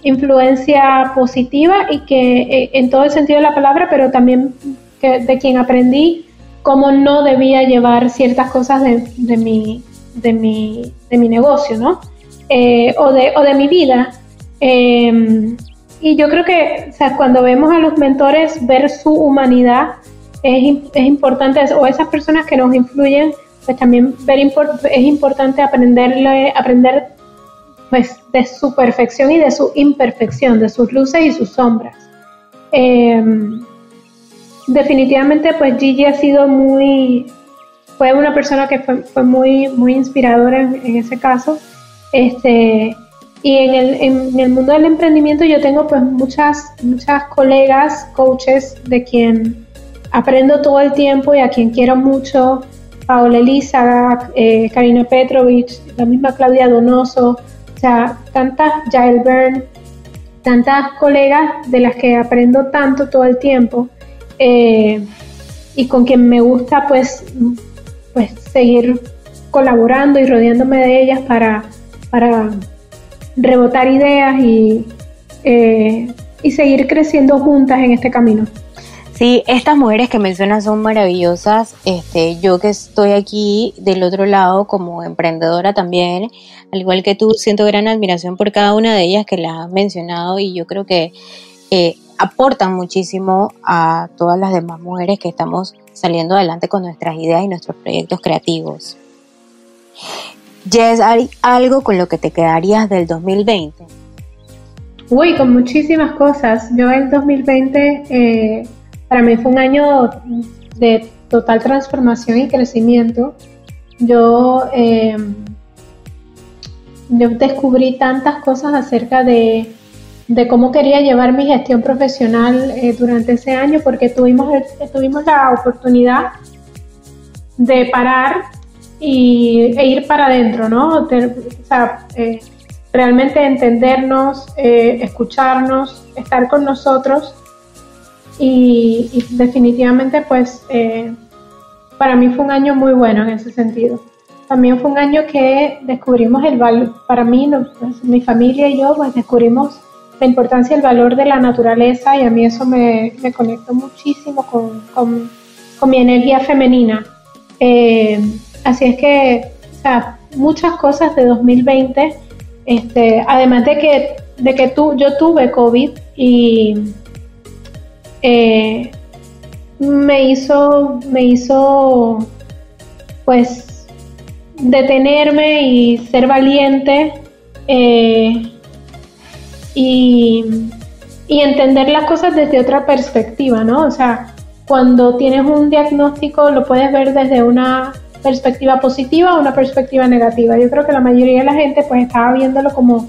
influencia 0.03 1.13
positiva 1.15 1.87
y 1.91 1.99
que 2.07 2.41
eh, 2.41 2.71
en 2.73 2.89
todo 2.89 3.05
el 3.05 3.11
sentido 3.11 3.41
de 3.41 3.43
la 3.43 3.55
palabra, 3.55 3.89
pero 3.91 4.11
también 4.11 4.55
de 5.03 5.39
quien 5.39 5.59
aprendí 5.59 6.25
cómo 6.63 6.93
no 6.93 7.23
debía 7.23 7.65
llevar 7.65 8.09
ciertas 8.09 8.51
cosas 8.51 8.83
de, 8.83 9.07
de 9.19 9.37
mi, 9.37 9.85
de 10.15 10.33
mi, 10.33 10.95
de 11.11 11.19
mi 11.19 11.29
negocio, 11.29 11.77
¿no? 11.77 12.01
Eh, 12.49 12.95
o, 12.97 13.13
de, 13.13 13.35
o 13.37 13.43
de 13.43 13.53
mi 13.53 13.69
vida. 13.69 14.13
Em, 14.59 15.55
y 16.01 16.17
yo 16.17 16.31
creo 16.31 16.47
que 16.47 16.87
o 16.89 16.93
sea, 16.95 17.19
cuando 17.19 17.43
vemos 17.43 17.71
a 17.71 17.81
los 17.81 17.99
mentores, 17.99 18.67
ver 18.67 18.89
su 18.89 19.13
humanidad 19.13 19.97
es, 20.43 20.79
es 20.95 21.05
importante, 21.05 21.61
o 21.75 21.87
esas 21.87 22.09
personas 22.09 22.47
que 22.47 22.57
nos 22.57 22.75
influyen, 22.75 23.33
pues 23.67 23.77
también 23.77 24.15
es 24.27 25.01
importante 25.03 25.61
aprenderle, 25.61 26.51
aprender 26.57 27.13
pues, 27.93 28.17
de 28.33 28.47
su 28.47 28.75
perfección 28.75 29.31
y 29.33 29.39
de 29.39 29.51
su 29.51 29.71
imperfección, 29.75 30.59
de 30.59 30.71
sus 30.71 30.91
luces 30.95 31.27
y 31.27 31.33
sus 31.33 31.51
sombras. 31.51 31.95
Em, 32.73 33.63
definitivamente, 34.67 35.53
pues 35.59 35.77
Gigi 35.79 36.07
ha 36.07 36.15
sido 36.15 36.49
muy, 36.49 37.31
fue 37.99 38.15
una 38.15 38.33
persona 38.33 38.67
que 38.67 38.79
fue, 38.79 39.23
muy, 39.23 39.69
muy 39.69 39.93
inspiradora 39.93 40.63
en, 40.63 40.97
ese 40.97 41.19
caso. 41.19 41.59
Este, 42.15 42.97
y 43.43 43.57
en 43.59 43.75
el, 43.75 43.95
en 44.01 44.41
el, 44.41 44.49
mundo 44.49 44.73
del 44.73 44.87
emprendimiento 44.87 45.45
yo 45.45 45.61
tengo 45.61 45.87
pues 45.87 46.03
muchas, 46.03 46.73
muchas 46.83 47.25
colegas, 47.25 48.07
coaches 48.15 48.75
de 48.85 49.05
quien 49.05 49.67
aprendo 50.13 50.63
todo 50.63 50.81
el 50.81 50.95
tiempo 50.95 51.35
y 51.35 51.41
a 51.41 51.51
quien 51.51 51.69
quiero 51.69 51.95
mucho. 51.95 52.63
Paola 53.07 53.37
Elisa, 53.37 54.31
eh, 54.35 54.71
Karina 54.73 55.05
Petrovich, 55.05 55.79
la 55.99 56.07
misma 56.07 56.35
Claudia 56.35 56.71
Donoso, 56.71 57.39
sea, 57.83 58.19
tantas, 58.33 58.73
Jael 58.91 59.21
Byrne, 59.21 59.65
tantas 60.43 60.93
colegas 60.99 61.71
de 61.71 61.81
las 61.81 61.97
que 61.97 62.17
aprendo 62.17 62.67
tanto 62.67 63.09
todo 63.09 63.25
el 63.25 63.39
tiempo 63.39 63.89
eh, 64.39 65.05
y 65.77 65.89
con 65.89 66.05
quien 66.05 66.29
me 66.29 66.41
gusta 66.41 66.87
pues 66.89 67.25
pues 68.13 68.31
seguir 68.53 69.01
colaborando 69.51 70.19
y 70.19 70.27
rodeándome 70.27 70.79
de 70.79 71.03
ellas 71.03 71.21
para, 71.21 71.65
para 72.11 72.51
rebotar 73.37 73.89
ideas 73.89 74.39
y, 74.41 74.87
eh, 75.45 76.13
y 76.43 76.51
seguir 76.51 76.87
creciendo 76.87 77.39
juntas 77.39 77.79
en 77.79 77.93
este 77.93 78.11
camino. 78.11 78.47
Sí, 79.15 79.43
estas 79.47 79.77
mujeres 79.77 80.09
que 80.09 80.19
mencionas 80.19 80.65
son 80.65 80.83
maravillosas. 80.83 81.75
Este, 81.85 82.41
yo 82.41 82.59
que 82.59 82.71
estoy 82.71 83.13
aquí 83.13 83.75
del 83.77 84.03
otro 84.03 84.27
lado 84.27 84.67
como 84.67 85.03
emprendedora 85.03 85.75
también, 85.75 86.31
al 86.73 86.81
igual 86.81 87.03
que 87.03 87.15
tú, 87.15 87.31
siento 87.33 87.67
gran 87.67 87.89
admiración 87.89 88.37
por 88.37 88.51
cada 88.53 88.75
una 88.75 88.95
de 88.95 89.03
ellas 89.03 89.27
que 89.27 89.37
las 89.37 89.67
has 89.67 89.71
mencionado 89.71 90.39
y 90.39 90.55
yo 90.55 90.67
creo 90.67 90.87
que 90.87 91.13
eh, 91.71 91.97
aportan 92.19 92.75
muchísimo 92.75 93.53
a 93.63 94.09
todas 94.17 94.39
las 94.39 94.53
demás 94.53 94.81
mujeres 94.81 95.19
que 95.19 95.29
estamos 95.29 95.75
saliendo 95.93 96.35
adelante 96.35 96.69
con 96.69 96.83
nuestras 96.83 97.17
ideas 97.17 97.43
y 97.45 97.49
nuestros 97.49 97.77
proyectos 97.77 98.21
creativos. 98.21 98.97
Jess, 100.71 101.01
¿hay 101.01 101.29
algo 101.43 101.83
con 101.83 101.99
lo 101.99 102.09
que 102.09 102.19
te 102.19 102.31
quedarías 102.31 102.89
del 102.89 103.07
2020? 103.07 103.85
Uy, 105.11 105.37
con 105.37 105.53
muchísimas 105.53 106.13
cosas. 106.15 106.71
Yo 106.77 106.91
el 106.91 107.11
2020 107.11 108.05
eh, 108.09 108.69
para 109.13 109.25
mí 109.25 109.37
fue 109.37 109.53
un 109.53 109.59
año 109.59 110.09
de 110.77 111.07
total 111.29 111.63
transformación 111.63 112.39
y 112.39 112.49
crecimiento. 112.49 113.35
Yo, 113.99 114.63
eh, 114.73 115.19
descubrí 117.11 117.99
tantas 117.99 118.43
cosas 118.43 118.73
acerca 118.73 119.23
de 119.23 119.69
cómo 120.49 120.73
quería 120.73 121.03
llevar 121.03 121.35
mi 121.35 121.45
gestión 121.45 121.83
profesional 121.83 122.71
eh, 122.71 122.97
durante 122.99 123.33
ese 123.33 123.51
año, 123.55 123.81
porque 123.85 124.09
tuvimos, 124.09 124.49
tuvimos 124.95 125.27
la 125.27 125.51
oportunidad 125.61 126.29
de 127.59 127.91
parar 127.93 128.37
y, 128.99 129.75
e 129.77 129.87
ir 129.89 130.07
para 130.07 130.25
adentro, 130.25 130.71
¿no? 130.71 131.01
o 131.01 131.09
sea, 131.65 132.07
eh, 132.17 132.41
realmente 132.95 133.45
entendernos, 133.45 134.47
escucharnos, 134.57 136.03
estar 136.17 136.49
con 136.49 136.65
nosotros 136.65 137.35
y, 138.39 139.11
y 139.13 139.37
definitivamente 139.37 140.25
pues 140.27 140.65
para 141.99 142.17
mí 142.17 142.31
fue 142.31 142.45
un 142.45 142.51
año 142.51 142.75
muy 142.75 142.95
bueno 142.95 143.23
en 143.23 143.31
ese 143.31 143.53
sentido. 143.53 144.01
También 144.49 144.81
fue 144.81 144.91
un 144.91 144.99
año 144.99 145.23
que 145.31 145.79
descubrimos 145.83 146.45
el 146.45 146.59
valor, 146.59 146.93
para 147.07 147.25
mí, 147.25 147.51
pues, 147.79 148.03
mi 148.03 148.21
familia 148.21 148.69
y 148.69 148.81
yo, 148.81 148.95
pues 148.97 149.15
descubrimos 149.15 149.81
la 150.21 150.27
importancia 150.27 150.75
y 150.75 150.79
el 150.79 150.83
valor 150.83 151.17
de 151.17 151.25
la 151.25 151.39
naturaleza 151.39 152.17
y 152.17 152.23
a 152.23 152.31
mí 152.31 152.45
eso 152.45 152.67
me, 152.67 153.13
me 153.23 153.33
conectó 153.33 153.73
muchísimo 153.73 154.45
con, 154.45 154.83
con, 154.93 155.31
con 155.79 155.91
mi 155.91 155.99
energía 155.99 156.41
femenina. 156.41 157.07
Eh, 157.61 158.21
así 158.65 158.85
es 158.85 158.97
que, 158.97 159.53
o 159.79 159.83
sea, 159.83 160.19
muchas 160.37 160.73
cosas 160.73 161.15
de 161.17 161.25
2020, 161.25 162.17
este, 162.67 163.25
además 163.27 163.65
de 163.65 163.79
que, 163.79 164.17
de 164.39 164.55
que 164.55 164.69
tú, 164.69 164.95
yo 164.97 165.17
tuve 165.17 165.51
COVID 165.51 165.91
y 166.17 166.75
eh, 168.23 168.91
me 169.79 170.31
hizo, 170.31 171.01
me 171.11 171.23
hizo, 171.25 172.27
pues, 173.25 173.87
detenerme 174.59 175.63
y 175.63 175.99
ser 175.99 176.27
valiente. 176.27 177.13
Eh, 177.69 178.53
y, 179.75 180.45
entender 181.29 181.89
las 181.89 182.05
cosas 182.05 182.35
desde 182.37 182.61
otra 182.61 182.85
perspectiva, 182.85 183.65
¿no? 183.65 183.87
O 183.87 183.91
sea, 183.91 184.35
cuando 184.67 185.17
tienes 185.17 185.45
un 185.45 185.71
diagnóstico 185.71 186.51
lo 186.51 186.65
puedes 186.65 186.93
ver 186.93 187.15
desde 187.15 187.43
una 187.43 187.95
perspectiva 188.23 188.81
positiva 188.81 189.35
o 189.35 189.41
una 189.41 189.55
perspectiva 189.55 190.07
negativa. 190.07 190.59
Yo 190.59 190.69
creo 190.71 190.85
que 190.85 190.93
la 190.93 191.01
mayoría 191.01 191.41
de 191.41 191.45
la 191.47 191.55
gente 191.55 191.85
pues 191.89 192.03
estaba 192.03 192.35
viéndolo 192.35 192.71
como 192.75 193.09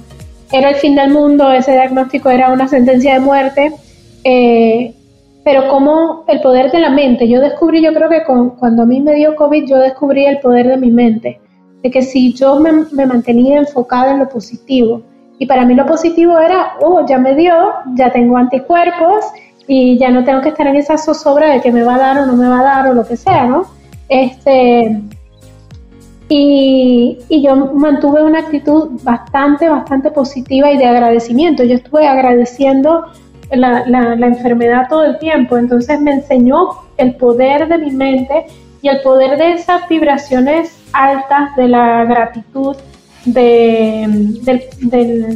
era 0.51 0.69
el 0.69 0.75
fin 0.75 0.95
del 0.95 1.11
mundo, 1.11 1.51
ese 1.51 1.73
diagnóstico 1.73 2.29
era 2.29 2.51
una 2.51 2.67
sentencia 2.67 3.15
de 3.15 3.19
muerte, 3.19 3.73
eh, 4.23 4.93
pero 5.43 5.67
como 5.67 6.23
el 6.27 6.39
poder 6.41 6.71
de 6.71 6.79
la 6.79 6.89
mente, 6.89 7.27
yo 7.27 7.41
descubrí, 7.41 7.83
yo 7.83 7.93
creo 7.93 8.09
que 8.09 8.23
cuando 8.23 8.83
a 8.83 8.85
mí 8.85 9.01
me 9.01 9.13
dio 9.13 9.35
COVID, 9.35 9.65
yo 9.65 9.77
descubrí 9.77 10.25
el 10.25 10.39
poder 10.39 10.67
de 10.67 10.77
mi 10.77 10.91
mente, 10.91 11.39
de 11.81 11.91
que 11.91 12.01
si 12.01 12.33
yo 12.33 12.59
me, 12.59 12.71
mantenía 13.05 13.59
enfocada 13.59 14.13
en 14.13 14.19
lo 14.19 14.29
positivo, 14.29 15.01
y 15.39 15.45
para 15.45 15.65
mí 15.65 15.75
lo 15.75 15.85
positivo 15.85 16.39
era, 16.39 16.75
oh, 16.81 17.05
ya 17.05 17.17
me 17.17 17.35
dio, 17.35 17.53
ya 17.95 18.11
tengo 18.11 18.37
anticuerpos 18.37 19.25
y 19.67 19.97
ya 19.97 20.09
no 20.09 20.23
tengo 20.23 20.41
que 20.41 20.49
estar 20.49 20.67
en 20.67 20.77
esa 20.77 20.97
zozobra 20.97 21.49
de 21.49 21.61
que 21.61 21.71
me 21.71 21.83
va 21.83 21.95
a 21.95 21.99
dar 21.99 22.19
o 22.19 22.25
no 22.25 22.35
me 22.37 22.47
va 22.47 22.59
a 22.59 22.63
dar 22.63 22.87
o 22.87 22.93
lo 22.93 23.05
que 23.05 23.17
sea, 23.17 23.45
¿no? 23.45 23.65
Este, 24.07 25.01
Y, 26.29 27.19
yo 27.29 27.55
mantuve 27.73 28.23
una 28.23 28.39
actitud 28.39 28.89
bastante, 29.03 29.67
bastante 29.67 30.09
positiva 30.09 30.71
y 30.71 30.77
de 30.77 30.85
agradecimiento. 30.85 31.63
Yo 31.63 31.75
estuve 31.75 32.07
agradeciendo 32.07 33.05
la, 33.57 34.27
enfermedad 34.27 34.87
todo 34.89 35.05
el 35.05 35.19
tiempo, 35.19 35.57
entonces 35.57 35.99
me 36.01 36.11
enseñó 36.11 36.69
el 36.97 37.15
poder 37.15 37.67
de 37.67 37.77
mi 37.77 37.91
mente 37.91 38.45
y 38.81 38.89
el 38.89 39.01
poder 39.01 39.37
de 39.37 39.53
esas 39.53 39.87
vibraciones 39.87 40.77
altas 40.93 41.55
de 41.55 41.67
la 41.67 42.05
gratitud, 42.05 42.75
de, 43.25 44.07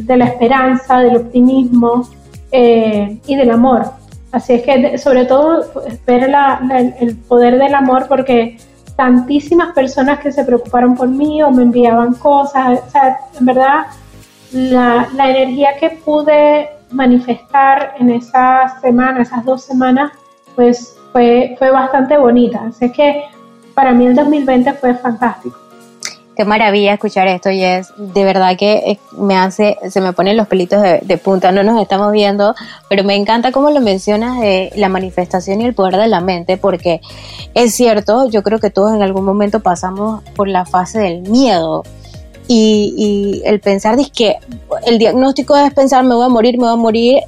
la 0.08 0.24
esperanza, 0.24 0.98
del 0.98 1.16
optimismo 1.16 2.08
eh, 2.52 3.18
y 3.26 3.36
del 3.36 3.50
amor. 3.50 3.84
Así 4.30 4.54
es 4.54 4.62
que 4.62 4.98
sobre 4.98 5.24
todo 5.24 5.64
ver 6.06 6.30
el 7.00 7.16
poder 7.16 7.58
del 7.58 7.74
amor 7.74 8.06
porque 8.08 8.58
tantísimas 8.96 9.72
personas 9.74 10.18
que 10.18 10.32
se 10.32 10.44
preocuparon 10.44 10.94
por 10.94 11.08
mí 11.08 11.42
o 11.42 11.50
me 11.50 11.62
enviaban 11.62 12.14
cosas, 12.14 12.80
o 12.94 13.38
en 13.38 13.46
verdad 13.46 13.86
la 14.52 15.30
energía 15.30 15.70
que 15.78 15.90
pude 15.90 16.77
manifestar 16.90 17.94
en 17.98 18.10
esa 18.10 18.80
semana, 18.80 19.22
esas 19.22 19.44
dos 19.44 19.62
semanas, 19.62 20.12
pues 20.54 20.96
fue, 21.12 21.56
fue 21.58 21.70
bastante 21.70 22.16
bonita. 22.16 22.64
Así 22.68 22.90
que 22.92 23.24
para 23.74 23.92
mí 23.92 24.06
el 24.06 24.14
2020 24.14 24.72
fue 24.74 24.94
fantástico. 24.94 25.56
Qué 26.38 26.44
maravilla 26.44 26.92
escuchar 26.92 27.26
esto, 27.26 27.50
Jess. 27.50 27.92
De 27.96 28.22
verdad 28.22 28.56
que 28.56 28.74
eh, 28.76 29.00
me 29.18 29.36
hace, 29.36 29.76
se 29.90 30.00
me 30.00 30.12
ponen 30.12 30.36
los 30.36 30.46
pelitos 30.46 30.80
de, 30.80 31.18
punta. 31.18 31.50
No 31.50 31.64
nos 31.64 31.82
estamos 31.82 32.12
viendo, 32.12 32.54
pero 32.88 33.02
me 33.02 33.16
encanta 33.16 33.50
cómo 33.50 33.70
lo 33.70 33.80
mencionas 33.80 34.38
de 34.38 34.70
la 34.76 34.88
manifestación 34.88 35.60
y 35.60 35.64
el 35.64 35.74
poder 35.74 35.96
de 35.96 36.06
la 36.06 36.20
mente, 36.20 36.56
porque 36.56 37.00
es 37.54 37.74
cierto, 37.74 38.30
yo 38.30 38.44
creo 38.44 38.60
que 38.60 38.70
todos 38.70 38.94
en 38.94 39.02
algún 39.02 39.24
momento 39.24 39.58
pasamos 39.58 40.22
por 40.36 40.46
la 40.46 40.64
fase 40.64 41.00
del 41.00 41.22
miedo. 41.22 41.82
Y, 42.48 43.42
el 43.44 43.60
pensar 43.60 43.96
de 43.96 44.08
que 44.10 44.36
el 44.86 44.98
diagnóstico 44.98 45.56
es 45.56 45.72
pensar 45.74 46.02
me 46.04 46.14
voy 46.14 46.24
a 46.24 46.28
morir, 46.30 46.56
me 46.56 46.64
voy 46.64 46.72
a 46.72 46.76
morir, 46.76 47.20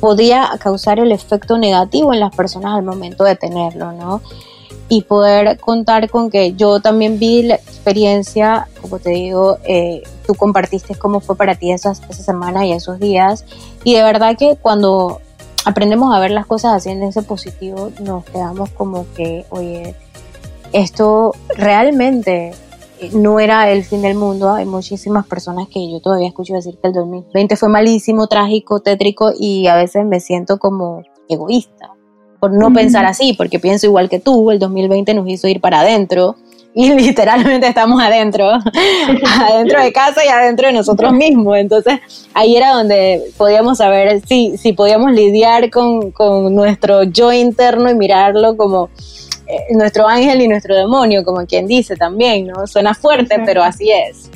podría 0.00 0.50
causar 0.58 0.98
el 0.98 1.12
efecto 1.12 1.58
negativo 1.58 2.12
en 2.12 2.20
las 2.20 2.34
personas 2.34 2.74
al 2.74 2.82
momento 2.82 3.24
de 3.24 3.36
tenerlo, 3.36 3.92
¿no? 3.92 4.22
y 4.88 5.02
poder 5.02 5.58
contar 5.58 6.10
con 6.10 6.30
que 6.30 6.54
yo 6.54 6.80
también 6.80 7.18
vi 7.18 7.42
la 7.42 7.54
experiencia, 7.54 8.68
como 8.80 8.98
te 8.98 9.10
digo, 9.10 9.58
eh, 9.64 10.02
tú 10.26 10.34
compartiste 10.34 10.94
cómo 10.94 11.20
fue 11.20 11.36
para 11.36 11.54
ti 11.54 11.72
esas, 11.72 12.02
esa 12.08 12.22
semana 12.22 12.66
y 12.66 12.72
esos 12.72 12.98
días. 12.98 13.44
Y 13.82 13.94
de 13.94 14.02
verdad 14.02 14.36
que 14.36 14.56
cuando 14.60 15.20
aprendemos 15.64 16.14
a 16.14 16.20
ver 16.20 16.30
las 16.30 16.46
cosas 16.46 16.74
haciendo 16.74 17.08
ese 17.08 17.22
positivo, 17.22 17.90
nos 18.00 18.24
quedamos 18.24 18.70
como 18.70 19.06
que, 19.14 19.46
oye, 19.50 19.94
esto 20.72 21.34
realmente 21.56 22.52
no 23.12 23.40
era 23.40 23.70
el 23.70 23.84
fin 23.84 24.02
del 24.02 24.16
mundo. 24.16 24.52
Hay 24.52 24.66
muchísimas 24.66 25.26
personas 25.26 25.68
que 25.68 25.90
yo 25.90 26.00
todavía 26.00 26.28
escucho 26.28 26.54
decir 26.54 26.78
que 26.80 26.88
el 26.88 26.94
2020 26.94 27.56
fue 27.56 27.68
malísimo, 27.68 28.26
trágico, 28.26 28.80
tétrico 28.80 29.32
y 29.38 29.66
a 29.66 29.76
veces 29.76 30.04
me 30.04 30.20
siento 30.20 30.58
como 30.58 31.02
egoísta 31.28 31.94
por 32.44 32.52
no 32.52 32.70
pensar 32.74 33.06
así, 33.06 33.32
porque 33.32 33.58
pienso 33.58 33.86
igual 33.86 34.10
que 34.10 34.20
tú, 34.20 34.50
el 34.50 34.58
2020 34.58 35.14
nos 35.14 35.26
hizo 35.30 35.48
ir 35.48 35.62
para 35.62 35.80
adentro 35.80 36.36
y 36.74 36.92
literalmente 36.94 37.66
estamos 37.66 38.02
adentro, 38.02 38.50
adentro 39.40 39.82
de 39.82 39.90
casa 39.94 40.22
y 40.22 40.28
adentro 40.28 40.66
de 40.66 40.74
nosotros 40.74 41.14
mismos. 41.14 41.56
Entonces 41.56 42.00
ahí 42.34 42.54
era 42.54 42.74
donde 42.74 43.22
podíamos 43.38 43.78
saber 43.78 44.20
si, 44.26 44.58
si 44.58 44.74
podíamos 44.74 45.12
lidiar 45.12 45.70
con, 45.70 46.10
con 46.10 46.54
nuestro 46.54 47.04
yo 47.04 47.32
interno 47.32 47.90
y 47.90 47.94
mirarlo 47.94 48.58
como 48.58 48.90
eh, 49.46 49.74
nuestro 49.74 50.06
ángel 50.06 50.40
y 50.40 50.48
nuestro 50.48 50.74
demonio, 50.74 51.24
como 51.24 51.46
quien 51.46 51.66
dice 51.66 51.96
también, 51.96 52.46
¿no? 52.46 52.66
Suena 52.66 52.94
fuerte, 52.94 53.40
pero 53.44 53.62
así 53.62 53.90
es. 53.90 54.30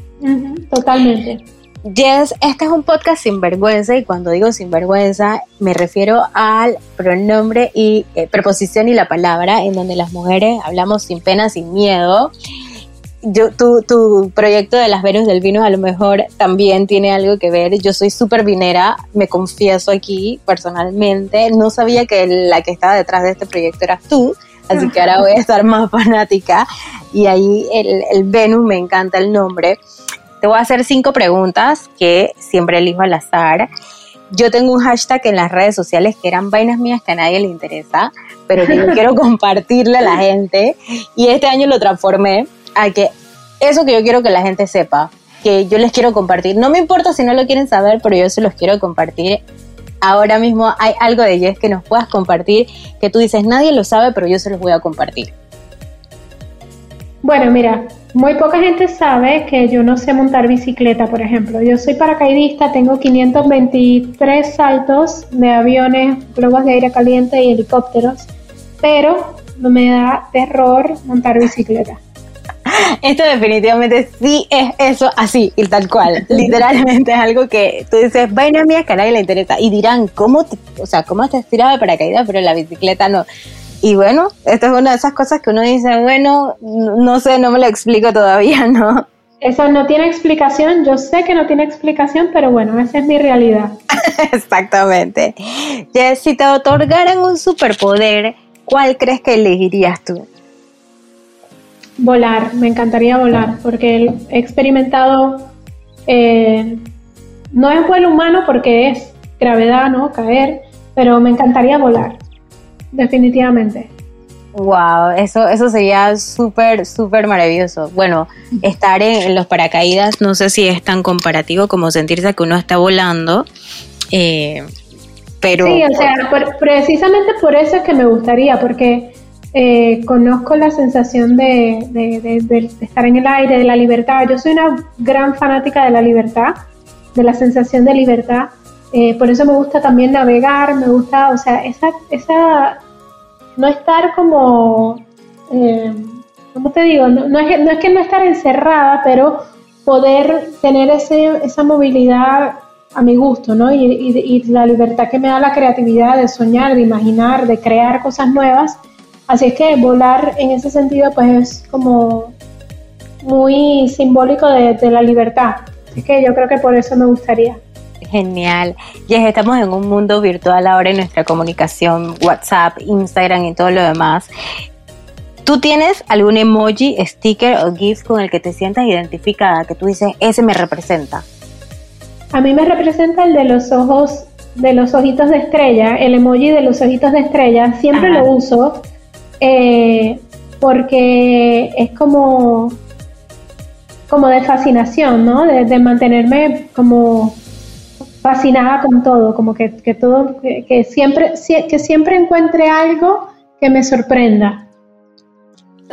totalmente. 0.71 1.45
Yes, 1.85 2.35
este 2.41 2.65
es 2.65 2.71
un 2.71 2.83
podcast 2.83 3.23
sin 3.23 3.41
vergüenza 3.41 3.97
y 3.97 4.05
cuando 4.05 4.33
digo 4.33 4.51
sin 4.51 4.69
vergüenza 4.69 5.43
me 5.61 5.75
refiero 5.75 6.23
al 6.35 6.77
pronombre 6.97 7.71
y 7.73 8.05
eh, 8.17 8.27
preposición 8.27 8.89
y 8.89 8.95
la 8.95 9.07
palabra 9.07 9.63
en 9.63 9.75
donde 9.75 9.95
las 9.95 10.13
mujeres 10.13 10.59
hablamos 10.65 11.05
sin 11.05 11.21
pena, 11.21 11.49
sin 11.49 11.73
miedo. 11.73 12.33
Yo, 13.23 13.53
tu, 13.53 13.83
tu 13.83 14.33
proyecto 14.35 14.77
de 14.77 14.89
las 14.89 15.03
Venus 15.03 15.27
del 15.27 15.41
Vino 15.41 15.63
a 15.63 15.71
lo 15.71 15.79
mejor 15.79 16.25
también 16.37 16.89
tiene 16.89 17.13
algo 17.13 17.39
que 17.39 17.51
ver. 17.51 17.79
Yo 17.79 17.93
soy 17.93 18.11
súper 18.11 18.45
vinera, 18.45 18.97
me 19.15 19.29
confieso 19.29 19.93
aquí 19.93 20.41
personalmente. 20.45 21.51
No 21.53 21.71
sabía 21.71 22.07
que 22.07 22.27
la 22.27 22.61
que 22.63 22.73
estaba 22.73 22.97
detrás 22.97 23.23
de 23.23 23.31
este 23.31 23.47
proyecto 23.47 23.85
eras 23.85 24.03
tú, 24.03 24.35
así 24.69 24.89
que 24.91 25.01
ahora 25.01 25.21
voy 25.21 25.33
a 25.33 25.41
estar 25.41 25.63
más 25.65 25.91
fanática. 25.91 26.67
Y 27.13 27.27
ahí 27.27 27.67
el, 27.73 28.03
el 28.13 28.25
Venus 28.25 28.65
me 28.65 28.77
encanta 28.77 29.19
el 29.19 29.33
nombre. 29.33 29.79
Te 30.41 30.47
voy 30.47 30.59
a 30.59 30.61
hacer 30.61 30.85
cinco 30.85 31.13
preguntas 31.13 31.91
que 31.99 32.33
siempre 32.39 32.79
elijo 32.79 33.03
al 33.03 33.13
azar. 33.15 33.69
Yo 34.31 34.51
tengo 34.51 34.73
un 34.73 34.81
hashtag 34.81 35.23
en 35.25 35.37
las 35.37 35.51
redes 35.51 35.75
sociales 35.75 36.17
que 36.21 36.29
eran 36.29 36.51
vainas 36.51 36.79
mías 36.79 37.01
que 37.03 37.13
a 37.13 37.15
nadie 37.15 37.41
le 37.41 37.47
interesa, 37.47 38.13
pero 38.47 38.67
que 38.67 38.77
yo 38.77 38.87
quiero 38.93 39.15
compartirle 39.15 39.99
a 39.99 40.03
la 40.03 40.17
gente. 40.19 40.77
Y 41.17 41.29
este 41.29 41.47
año 41.47 41.67
lo 41.67 41.81
transformé 41.81 42.47
a 42.75 42.91
que 42.91 43.09
eso 43.61 43.85
que 43.85 43.93
yo 43.93 44.03
quiero 44.03 44.23
que 44.23 44.31
la 44.31 44.43
gente 44.43 44.67
sepa, 44.67 45.11
que 45.43 45.67
yo 45.67 45.79
les 45.79 45.93
quiero 45.93 46.13
compartir. 46.13 46.57
No 46.57 46.71
me 46.71 46.79
importa 46.79 47.13
si 47.13 47.25
no 47.25 47.35
lo 47.35 47.47
quieren 47.47 47.69
saber, 47.69 48.01
pero 48.03 48.17
yo 48.17 48.29
se 48.31 48.41
los 48.41 48.55
quiero 48.55 48.79
compartir. 48.79 49.41
Ahora 50.01 50.39
mismo 50.39 50.73
hay 50.79 50.95
algo 51.01 51.23
de 51.23 51.39
Jess 51.39 51.59
que 51.59 51.69
nos 51.69 51.85
puedas 51.85 52.09
compartir, 52.09 52.67
que 53.01 53.11
tú 53.11 53.19
dices, 53.19 53.45
nadie 53.45 53.73
lo 53.73 53.85
sabe, 53.85 54.13
pero 54.13 54.27
yo 54.27 54.39
se 54.39 54.51
los 54.51 54.61
voy 54.61 54.73
a 54.73 54.81
compartir. 54.81 55.33
Bueno, 57.23 57.51
mira, 57.51 57.89
muy 58.15 58.37
poca 58.37 58.59
gente 58.59 58.89
sabe 58.89 59.45
que 59.47 59.69
yo 59.69 59.83
no 59.83 59.97
sé 59.97 60.15
montar 60.15 60.49
bicicleta, 60.49 61.07
por 61.07 61.21
ejemplo. 61.21 61.61
Yo 61.61 61.77
soy 61.77 61.95
paracaidista, 61.95 62.73
tengo 62.73 62.99
523 62.99 64.55
saltos 64.55 65.27
de 65.31 65.51
aviones, 65.51 66.17
globos 66.35 66.65
de 66.65 66.73
aire 66.73 66.93
caliente 66.93 67.43
y 67.43 67.53
helicópteros, 67.53 68.27
pero 68.81 69.35
me 69.59 69.91
da 69.91 70.29
terror 70.33 70.95
montar 71.05 71.39
bicicleta. 71.39 71.99
Esto 73.03 73.23
definitivamente 73.25 74.09
sí 74.21 74.47
es 74.51 74.73
eso 74.79 75.11
así 75.17 75.53
y 75.57 75.65
tal 75.67 75.89
cual. 75.89 76.27
Literalmente 76.29 77.13
es 77.13 77.19
algo 77.19 77.49
que 77.49 77.87
tú 77.91 77.97
dices, 77.97 78.33
vaina 78.33 78.65
mía 78.65 78.85
que 78.85 78.93
a 78.93 78.97
nadie 78.97 79.13
le 79.13 79.21
interesa. 79.21 79.59
Y 79.59 79.71
dirán, 79.71 80.09
¿cómo 80.09 80.45
te, 80.45 80.57
o 80.81 80.87
sea, 80.87 81.03
cómo 81.03 81.29
te 81.29 81.39
has 81.39 81.47
tirado 81.47 81.73
de 81.73 81.79
paracaídas, 81.79 82.27
pero 82.27 82.41
la 82.41 82.55
bicicleta 82.55 83.09
no? 83.09 83.27
Y 83.81 83.95
bueno, 83.95 84.29
esta 84.45 84.67
es 84.67 84.73
una 84.73 84.91
de 84.91 84.97
esas 84.97 85.13
cosas 85.13 85.41
que 85.41 85.51
uno 85.51 85.63
dice, 85.63 86.01
bueno, 86.01 86.57
no 86.61 87.21
sé, 87.21 87.39
no 87.39 87.51
me 87.51 87.59
lo 87.59 87.67
explico 87.67 88.13
todavía, 88.13 88.67
¿no? 88.67 89.07
Eso 89.41 89.69
no 89.69 89.87
tiene 89.87 90.09
explicación, 90.09 90.85
yo 90.85 90.99
sé 90.99 91.23
que 91.23 91.33
no 91.33 91.47
tiene 91.47 91.63
explicación, 91.63 92.31
pero 92.33 92.51
bueno, 92.51 92.81
esa 92.81 92.99
es 92.99 93.05
mi 93.05 93.19
realidad. 93.19 93.71
Exactamente. 94.33 95.35
Si 96.17 96.37
te 96.37 96.47
otorgaran 96.47 97.19
un 97.19 97.37
superpoder, 97.37 98.35
¿cuál 98.65 98.97
crees 98.97 99.21
que 99.21 99.35
elegirías 99.35 100.05
tú? 100.05 100.27
Volar, 101.99 102.55
me 102.55 102.69
encantaría 102.69 103.19
volar, 103.19 103.59
porque 103.63 104.13
he 104.31 104.39
experimentado, 104.39 105.49
eh, 106.07 106.79
no 107.53 107.71
es 107.71 107.87
vuelo 107.87 108.11
humano 108.11 108.45
porque 108.47 108.91
es 108.91 109.13
gravedad, 109.39 109.91
¿no? 109.91 110.13
Caer, 110.13 110.63
pero 110.95 111.21
me 111.21 111.31
encantaría 111.31 111.79
volar 111.79 112.17
definitivamente. 112.93 113.89
Wow, 114.53 115.11
eso, 115.17 115.47
eso 115.49 115.69
sería 115.69 116.17
súper, 116.17 116.85
súper 116.85 117.27
maravilloso. 117.27 117.91
Bueno, 117.95 118.27
estar 118.63 119.03
en, 119.03 119.35
los 119.35 119.47
paracaídas, 119.47 120.21
no 120.21 120.35
sé 120.35 120.51
si 120.51 120.67
es 120.67 120.83
tan 120.83 121.03
comparativo 121.03 121.69
como 121.69 121.91
sentirse 121.91 122.35
que 122.35 122.43
uno 122.43 122.57
está 122.57 122.77
volando, 122.77 123.45
eh, 124.11 124.65
pero... 125.41 125.67
Sí, 125.67 125.83
o 125.85 125.97
sea, 125.97 126.15
precisamente 126.59 127.35
por 127.41 127.55
eso 127.55 127.77
es 127.77 127.83
que 127.83 127.95
me 127.95 128.05
gustaría, 128.07 128.59
porque 128.59 129.13
eh, 129.61 130.05
conozco 130.05 130.55
la 130.55 130.71
sensación 130.71 131.37
de, 131.37 131.79
estar 132.81 133.05
en 133.05 133.17
el 133.17 133.27
aire, 133.27 133.59
de 133.59 133.65
la 133.65 133.75
libertad. 133.75 134.21
Yo 134.31 134.39
soy 134.39 134.53
una 134.53 134.87
gran 134.99 135.35
fanática 135.35 135.85
de 135.85 135.91
la 135.91 136.01
libertad, 136.01 136.55
de 137.17 137.25
la 137.25 137.35
sensación 137.35 137.85
de 137.85 137.93
libertad. 137.93 138.51
Eh, 138.93 139.19
por 139.19 139.29
eso 139.29 139.45
me 139.45 139.55
gusta 139.55 139.81
también 139.81 140.13
navegar, 140.13 140.77
me 140.77 140.87
gusta, 140.87 141.31
o 141.31 141.37
sea, 141.37 141.65
esa, 141.65 141.89
esa 142.11 142.79
no 143.57 143.67
estar 143.67 144.15
como, 144.15 145.05
eh, 145.51 145.93
¿cómo 146.55 146.71
te 146.71 146.83
digo? 146.83 147.09
No, 147.09 147.41
es, 147.41 147.59
no 147.59 147.71
es 147.73 147.79
que 147.81 147.93
no 147.93 147.99
estar 147.99 148.23
encerrada, 148.23 149.01
pero 149.03 149.43
poder 149.85 150.51
tener 150.63 150.89
ese, 150.91 151.45
esa 151.45 151.65
movilidad 151.65 152.53
a 152.95 153.03
mi 153.03 153.17
gusto, 153.17 153.57
¿no? 153.57 153.75
Y, 153.75 154.45
la 154.45 154.67
libertad 154.67 155.09
que 155.11 155.19
me 155.19 155.27
da 155.27 155.41
la 155.41 155.53
creatividad 155.53 156.17
de 156.17 156.29
soñar, 156.29 156.77
de 156.77 156.83
imaginar, 156.83 157.49
de 157.49 157.59
crear 157.59 158.01
cosas 158.03 158.29
nuevas. 158.29 158.79
Así 159.29 159.47
es 159.47 159.55
que 159.55 159.77
volar 159.77 160.35
en 160.39 160.53
ese 160.53 160.71
sentido, 160.71 161.11
pues 161.13 161.29
es 161.31 161.69
como 161.71 162.33
muy 163.23 163.89
simbólico 163.89 164.49
de, 164.49 164.73
de 164.73 164.91
la 164.91 165.03
libertad. 165.03 165.57
Así 165.91 166.03
que 166.03 166.25
yo 166.25 166.35
creo 166.35 166.49
que 166.49 166.57
por 166.57 166.75
eso 166.75 166.97
me 166.97 167.05
gustaría. 167.05 167.59
Genial. 168.11 168.75
Ya 169.07 169.29
estamos 169.29 169.59
en 169.59 169.71
un 169.71 169.87
mundo 169.87 170.23
virtual 170.23 170.67
ahora 170.67 170.91
en 170.91 170.97
nuestra 170.97 171.25
comunicación, 171.25 172.15
WhatsApp, 172.23 172.81
Instagram 172.81 173.45
y 173.45 173.55
todo 173.55 173.71
lo 173.71 173.83
demás. 173.83 174.31
¿Tú 175.45 175.61
tienes 175.61 176.05
algún 176.09 176.39
emoji, 176.39 176.97
sticker 177.05 177.59
o 177.65 177.75
GIF 177.75 178.05
con 178.05 178.21
el 178.21 178.31
que 178.31 178.41
te 178.41 178.55
sientas 178.55 178.87
identificada, 178.87 179.65
que 179.65 179.75
tú 179.75 179.87
dices, 179.87 180.13
ese 180.21 180.43
me 180.43 180.55
representa? 180.55 181.23
A 182.33 182.41
mí 182.41 182.55
me 182.55 182.65
representa 182.65 183.25
el 183.25 183.35
de 183.35 183.45
los 183.45 183.73
ojos, 183.73 184.25
de 184.55 184.73
los 184.73 184.95
ojitos 184.95 185.29
de 185.29 185.39
estrella, 185.39 185.97
el 185.97 186.15
emoji 186.15 186.51
de 186.51 186.63
los 186.63 186.81
ojitos 186.81 187.13
de 187.13 187.21
estrella. 187.21 187.75
Siempre 187.81 188.11
lo 188.11 188.25
uso 188.31 188.83
eh, 189.41 190.21
porque 190.61 191.71
es 191.77 191.91
como, 191.97 192.73
como 194.09 194.29
de 194.29 194.43
fascinación, 194.43 195.25
¿no? 195.25 195.45
De, 195.45 195.79
mantenerme 195.79 196.69
como 196.75 197.35
fascinada 198.23 198.83
con 198.83 199.03
todo, 199.03 199.35
como 199.35 199.55
que, 199.55 199.69
todo, 200.01 200.41
que, 200.41 200.85
siempre, 200.85 201.35
que 201.69 201.79
siempre 201.79 202.17
encuentre 202.17 202.69
algo 202.69 203.29
que 203.61 203.71
me 203.71 203.83
sorprenda. 203.85 204.67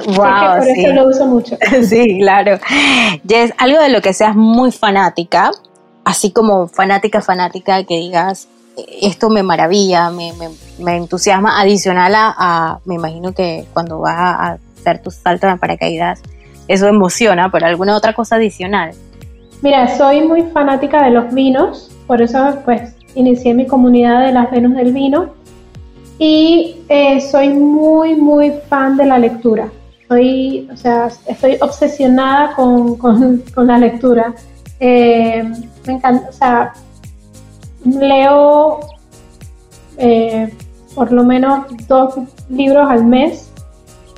Wow, 0.08 0.58
por 0.58 0.67
eso 0.67 0.93
lo 0.93 1.08
uso 1.08 1.25
mucho. 1.25 1.58
Sí, 1.84 2.19
claro. 2.19 2.60
Jess, 3.27 3.53
algo 3.58 3.79
de 3.79 3.89
lo 3.89 4.01
que 4.01 4.13
seas 4.13 4.36
muy 4.36 4.71
fanática, 4.71 5.51
así 6.03 6.31
como 6.31 6.67
fanática, 6.67 7.21
fanática, 7.21 7.84
que 7.84 7.95
digas, 7.95 8.49
esto 9.01 9.29
me 9.29 9.43
maravilla, 9.43 10.09
me, 10.09 10.33
me, 10.79 10.97
entusiasma, 10.97 11.59
adicional 11.59 12.13
a, 12.15 12.79
me 12.85 12.95
imagino 12.95 13.33
que 13.33 13.65
cuando 13.73 13.99
vas 13.99 14.17
a 14.17 14.57
hacer 14.79 15.01
tus 15.01 15.15
saltos 15.15 15.51
de 15.51 15.57
paracaídas, 15.57 16.21
eso 16.67 16.88
emociona, 16.88 17.51
pero 17.51 17.67
alguna 17.67 17.95
otra 17.95 18.13
cosa 18.13 18.35
adicional. 18.35 18.91
Mira, 19.61 19.97
soy 19.97 20.21
muy 20.21 20.43
fanática 20.43 21.03
de 21.03 21.11
los 21.11 21.33
vinos, 21.33 21.91
por 22.07 22.21
eso 22.21 22.59
pues 22.65 22.93
inicié 23.15 23.53
mi 23.53 23.65
comunidad 23.65 24.25
de 24.25 24.31
las 24.31 24.51
Venus 24.51 24.75
del 24.75 24.93
Vino 24.93 25.29
y 26.19 26.81
eh, 26.89 27.21
soy 27.21 27.49
muy, 27.49 28.15
muy 28.15 28.51
fan 28.69 28.97
de 28.97 29.05
la 29.05 29.17
lectura. 29.17 29.69
Soy, 30.07 30.69
o 30.71 30.77
sea, 30.77 31.09
estoy 31.27 31.57
obsesionada 31.61 32.53
con, 32.55 32.95
con, 32.97 33.67
la 33.67 33.77
lectura. 33.77 34.35
Eh, 34.79 35.43
me 35.88 35.93
encanta, 35.93 36.29
o 36.29 36.33
sea, 36.33 36.73
leo 37.86 38.80
eh, 39.98 40.54
por 40.93 41.12
lo 41.12 41.24
menos 41.24 41.65
dos 41.88 42.15
libros 42.50 42.89
al 42.89 43.06
mes 43.06 43.52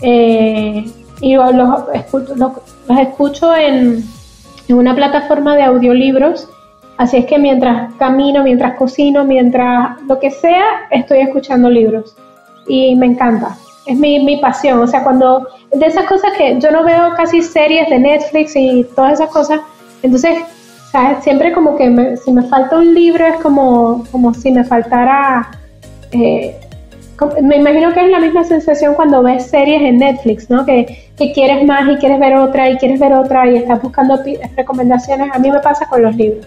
eh, 0.01 0.85
y 1.21 1.35
los, 1.35 1.83
escucho, 1.93 2.35
escucho 2.99 3.55
en, 3.55 4.03
en, 4.67 4.77
una 4.77 4.95
plataforma 4.95 5.55
de 5.55 5.63
audiolibros. 5.63 6.47
Así 6.97 7.17
es 7.17 7.25
que 7.25 7.37
mientras 7.37 7.93
camino, 7.95 8.43
mientras 8.43 8.75
cocino, 8.77 9.23
mientras 9.23 10.01
lo 10.07 10.19
que 10.19 10.31
sea, 10.31 10.87
estoy 10.91 11.19
escuchando 11.19 11.69
libros. 11.69 12.15
Y 12.67 12.95
me 12.95 13.07
encanta. 13.07 13.57
Es 13.85 13.97
mi, 13.97 14.23
mi 14.23 14.37
pasión. 14.37 14.79
O 14.79 14.87
sea, 14.87 15.03
cuando 15.03 15.47
de 15.71 15.85
esas 15.85 16.05
cosas 16.05 16.33
que 16.37 16.59
yo 16.59 16.71
no 16.71 16.83
veo 16.83 17.13
casi 17.15 17.41
series 17.41 17.89
de 17.89 17.99
Netflix 17.99 18.55
y 18.55 18.83
todas 18.95 19.13
esas 19.13 19.29
cosas. 19.29 19.61
Entonces, 20.03 20.39
Siempre 21.21 21.51
como 21.53 21.75
que 21.75 22.17
si 22.23 22.31
me 22.31 22.43
falta 22.43 22.77
un 22.77 22.93
libro 22.93 23.25
es 23.25 23.35
como, 23.37 24.05
como 24.11 24.33
si 24.33 24.51
me 24.51 24.63
faltara... 24.63 25.49
Eh, 26.11 26.55
me 27.41 27.57
imagino 27.57 27.91
que 27.93 28.05
es 28.05 28.11
la 28.11 28.19
misma 28.19 28.43
sensación 28.43 28.93
cuando 28.93 29.23
ves 29.23 29.47
series 29.47 29.81
en 29.81 29.97
Netflix, 29.97 30.51
¿no? 30.51 30.65
Que, 30.65 31.09
que, 31.17 31.31
quieres 31.33 31.65
más 31.65 31.89
y 31.89 31.95
quieres 31.95 32.19
ver 32.19 32.35
otra 32.35 32.69
y 32.69 32.77
quieres 32.77 32.99
ver 32.99 33.13
otra 33.13 33.49
y 33.49 33.57
estás 33.57 33.81
buscando 33.81 34.19
recomendaciones. 34.55 35.29
A 35.33 35.39
mí 35.39 35.49
me 35.49 35.59
pasa 35.59 35.87
con 35.87 36.03
los 36.03 36.15
libros. 36.15 36.45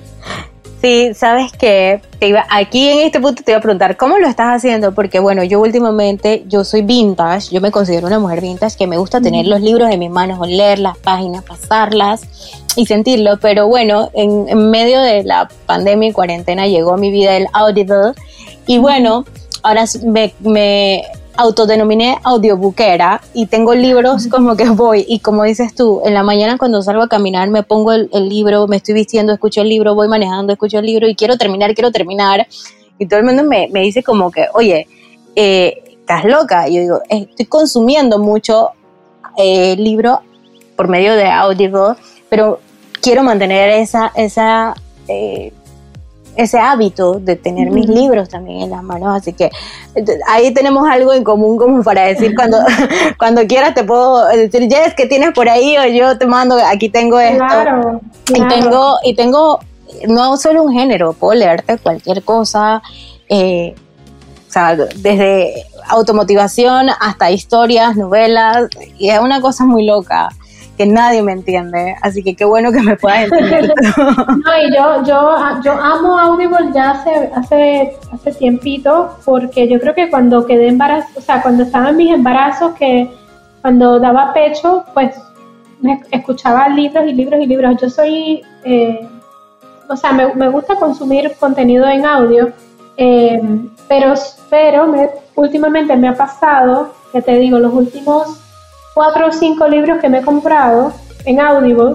Sí, 0.80 1.12
sabes 1.12 1.52
que 1.52 2.00
iba, 2.20 2.46
aquí 2.48 2.88
en 2.88 3.00
este 3.00 3.20
punto 3.20 3.42
te 3.42 3.50
iba 3.50 3.58
a 3.58 3.60
preguntar, 3.60 3.98
¿cómo 3.98 4.16
lo 4.16 4.26
estás 4.26 4.56
haciendo? 4.56 4.94
Porque 4.94 5.18
bueno, 5.18 5.44
yo 5.44 5.60
últimamente, 5.60 6.44
yo 6.46 6.64
soy 6.64 6.80
vintage, 6.80 7.52
yo 7.52 7.60
me 7.60 7.70
considero 7.70 8.06
una 8.06 8.18
mujer 8.18 8.40
vintage 8.40 8.78
que 8.78 8.86
me 8.86 8.96
gusta 8.96 9.20
tener 9.20 9.46
los 9.46 9.60
libros 9.60 9.90
en 9.90 9.98
mis 9.98 10.10
manos, 10.10 10.38
o 10.40 10.46
leer 10.46 10.78
las 10.78 10.96
páginas, 10.96 11.44
pasarlas 11.44 12.59
y 12.76 12.86
sentirlo, 12.86 13.38
pero 13.40 13.68
bueno, 13.68 14.10
en, 14.14 14.70
medio 14.70 15.00
de 15.00 15.24
la 15.24 15.48
pandemia 15.66 16.10
y 16.10 16.12
cuarentena 16.12 16.66
llegó 16.66 16.92
a 16.92 16.96
mi 16.96 17.10
vida 17.10 17.36
el 17.36 17.46
Audible 17.52 18.12
y 18.66 18.78
bueno, 18.78 19.24
ahora 19.62 19.84
me, 20.04 20.32
me 20.40 21.02
autodenominé 21.36 22.18
audiobookera 22.22 23.20
y 23.32 23.46
tengo 23.46 23.74
libros 23.74 24.26
como 24.28 24.56
que 24.56 24.68
voy 24.68 25.04
y 25.08 25.20
como 25.20 25.44
dices 25.44 25.74
tú, 25.74 26.02
en 26.04 26.14
la 26.14 26.22
mañana 26.22 26.58
cuando 26.58 26.82
salgo 26.82 27.02
a 27.02 27.08
caminar 27.08 27.48
me 27.48 27.62
pongo 27.62 27.92
el, 27.92 28.10
libro, 28.28 28.66
me 28.68 28.76
estoy 28.76 28.94
vistiendo, 28.94 29.32
escucho 29.32 29.62
el 29.62 29.68
libro, 29.68 29.94
voy 29.94 30.08
manejando, 30.08 30.52
escucho 30.52 30.78
el 30.78 30.86
libro 30.86 31.08
y 31.08 31.14
quiero 31.14 31.36
terminar, 31.38 31.74
quiero 31.74 31.90
terminar. 31.90 32.46
Y 32.98 33.06
todo 33.06 33.18
el 33.20 33.24
mundo 33.24 33.44
me, 33.44 33.68
dice 33.72 34.02
como 34.02 34.30
que, 34.30 34.46
oye, 34.52 34.86
eh, 35.34 35.82
estás 36.00 36.26
loca. 36.26 36.68
Y 36.68 36.74
yo 36.74 36.80
digo, 36.82 37.00
estoy 37.08 37.46
consumiendo 37.46 38.18
mucho 38.18 38.70
eh, 39.38 39.74
libro 39.76 40.20
por 40.76 40.88
medio 40.88 41.14
de 41.14 41.26
Audible, 41.26 41.94
pero 42.30 42.60
quiero 43.02 43.22
mantener 43.22 43.68
esa, 43.70 44.12
esa 44.14 44.74
eh, 45.08 45.52
ese 46.36 46.58
hábito 46.58 47.14
de 47.14 47.36
tener 47.36 47.70
mis 47.70 47.88
libros 47.88 48.28
también 48.28 48.60
en 48.60 48.70
las 48.70 48.82
manos, 48.82 49.16
así 49.16 49.32
que 49.32 49.50
ahí 50.28 50.52
tenemos 50.54 50.88
algo 50.88 51.12
en 51.12 51.24
común 51.24 51.56
como 51.56 51.82
para 51.82 52.02
decir 52.02 52.34
cuando, 52.34 52.58
cuando 53.18 53.46
quieras 53.46 53.74
te 53.74 53.84
puedo 53.84 54.26
decir, 54.28 54.68
Jess, 54.70 54.94
¿qué 54.94 55.06
tienes 55.06 55.32
por 55.32 55.48
ahí? 55.48 55.76
O 55.76 55.86
yo 55.86 56.16
te 56.18 56.26
mando, 56.26 56.56
aquí 56.64 56.88
tengo 56.88 57.18
esto. 57.20 57.38
Claro, 57.38 58.00
Y 58.28 58.48
tengo, 58.48 58.96
y 59.02 59.14
tengo 59.14 59.60
no 60.08 60.36
solo 60.36 60.62
un 60.62 60.72
género, 60.72 61.12
puedo 61.12 61.34
leerte 61.34 61.78
cualquier 61.78 62.22
cosa, 62.22 62.82
eh, 63.28 63.74
o 64.48 64.52
sea, 64.52 64.76
desde 64.76 65.66
automotivación 65.88 66.88
hasta 67.00 67.30
historias, 67.30 67.96
novelas, 67.96 68.68
y 68.98 69.10
es 69.10 69.18
una 69.18 69.40
cosa 69.40 69.64
muy 69.64 69.84
loca 69.84 70.30
que 70.80 70.86
nadie 70.86 71.22
me 71.22 71.32
entiende, 71.32 71.94
así 72.00 72.22
que 72.22 72.34
qué 72.34 72.46
bueno 72.46 72.72
que 72.72 72.80
me 72.80 72.96
puedas 72.96 73.24
entender. 73.24 73.74
no, 73.96 74.66
y 74.66 74.74
yo, 74.74 75.04
yo, 75.04 75.36
yo 75.62 75.72
amo 75.72 76.18
Audible 76.18 76.72
ya 76.72 76.92
hace, 76.92 77.30
hace, 77.34 77.98
hace 78.10 78.32
tiempito, 78.32 79.14
porque 79.26 79.68
yo 79.68 79.78
creo 79.78 79.94
que 79.94 80.08
cuando 80.08 80.46
quedé 80.46 80.68
embarazada, 80.68 81.12
o 81.18 81.20
sea, 81.20 81.42
cuando 81.42 81.64
estaba 81.64 81.90
en 81.90 81.98
mis 81.98 82.14
embarazos, 82.14 82.72
que 82.76 83.10
cuando 83.60 84.00
daba 84.00 84.32
pecho, 84.32 84.86
pues 84.94 85.20
me 85.82 86.00
escuchaba 86.12 86.66
libros 86.70 87.04
y 87.06 87.12
libros 87.12 87.42
y 87.42 87.46
libros. 87.46 87.76
Yo 87.78 87.90
soy, 87.90 88.42
eh, 88.64 89.06
o 89.86 89.96
sea, 89.96 90.12
me, 90.12 90.32
me, 90.34 90.48
gusta 90.48 90.76
consumir 90.76 91.32
contenido 91.38 91.86
en 91.88 92.06
audio, 92.06 92.52
eh, 92.96 93.38
pero, 93.86 94.14
pero 94.48 94.86
me, 94.86 95.10
últimamente 95.34 95.94
me 95.94 96.08
ha 96.08 96.14
pasado, 96.14 96.94
que 97.12 97.20
te 97.20 97.34
digo, 97.34 97.58
los 97.58 97.74
últimos 97.74 98.40
cuatro 99.00 99.28
o 99.28 99.32
cinco 99.32 99.66
libros 99.66 99.98
que 99.98 100.10
me 100.10 100.18
he 100.18 100.22
comprado 100.22 100.92
en 101.24 101.40
Audible, 101.40 101.94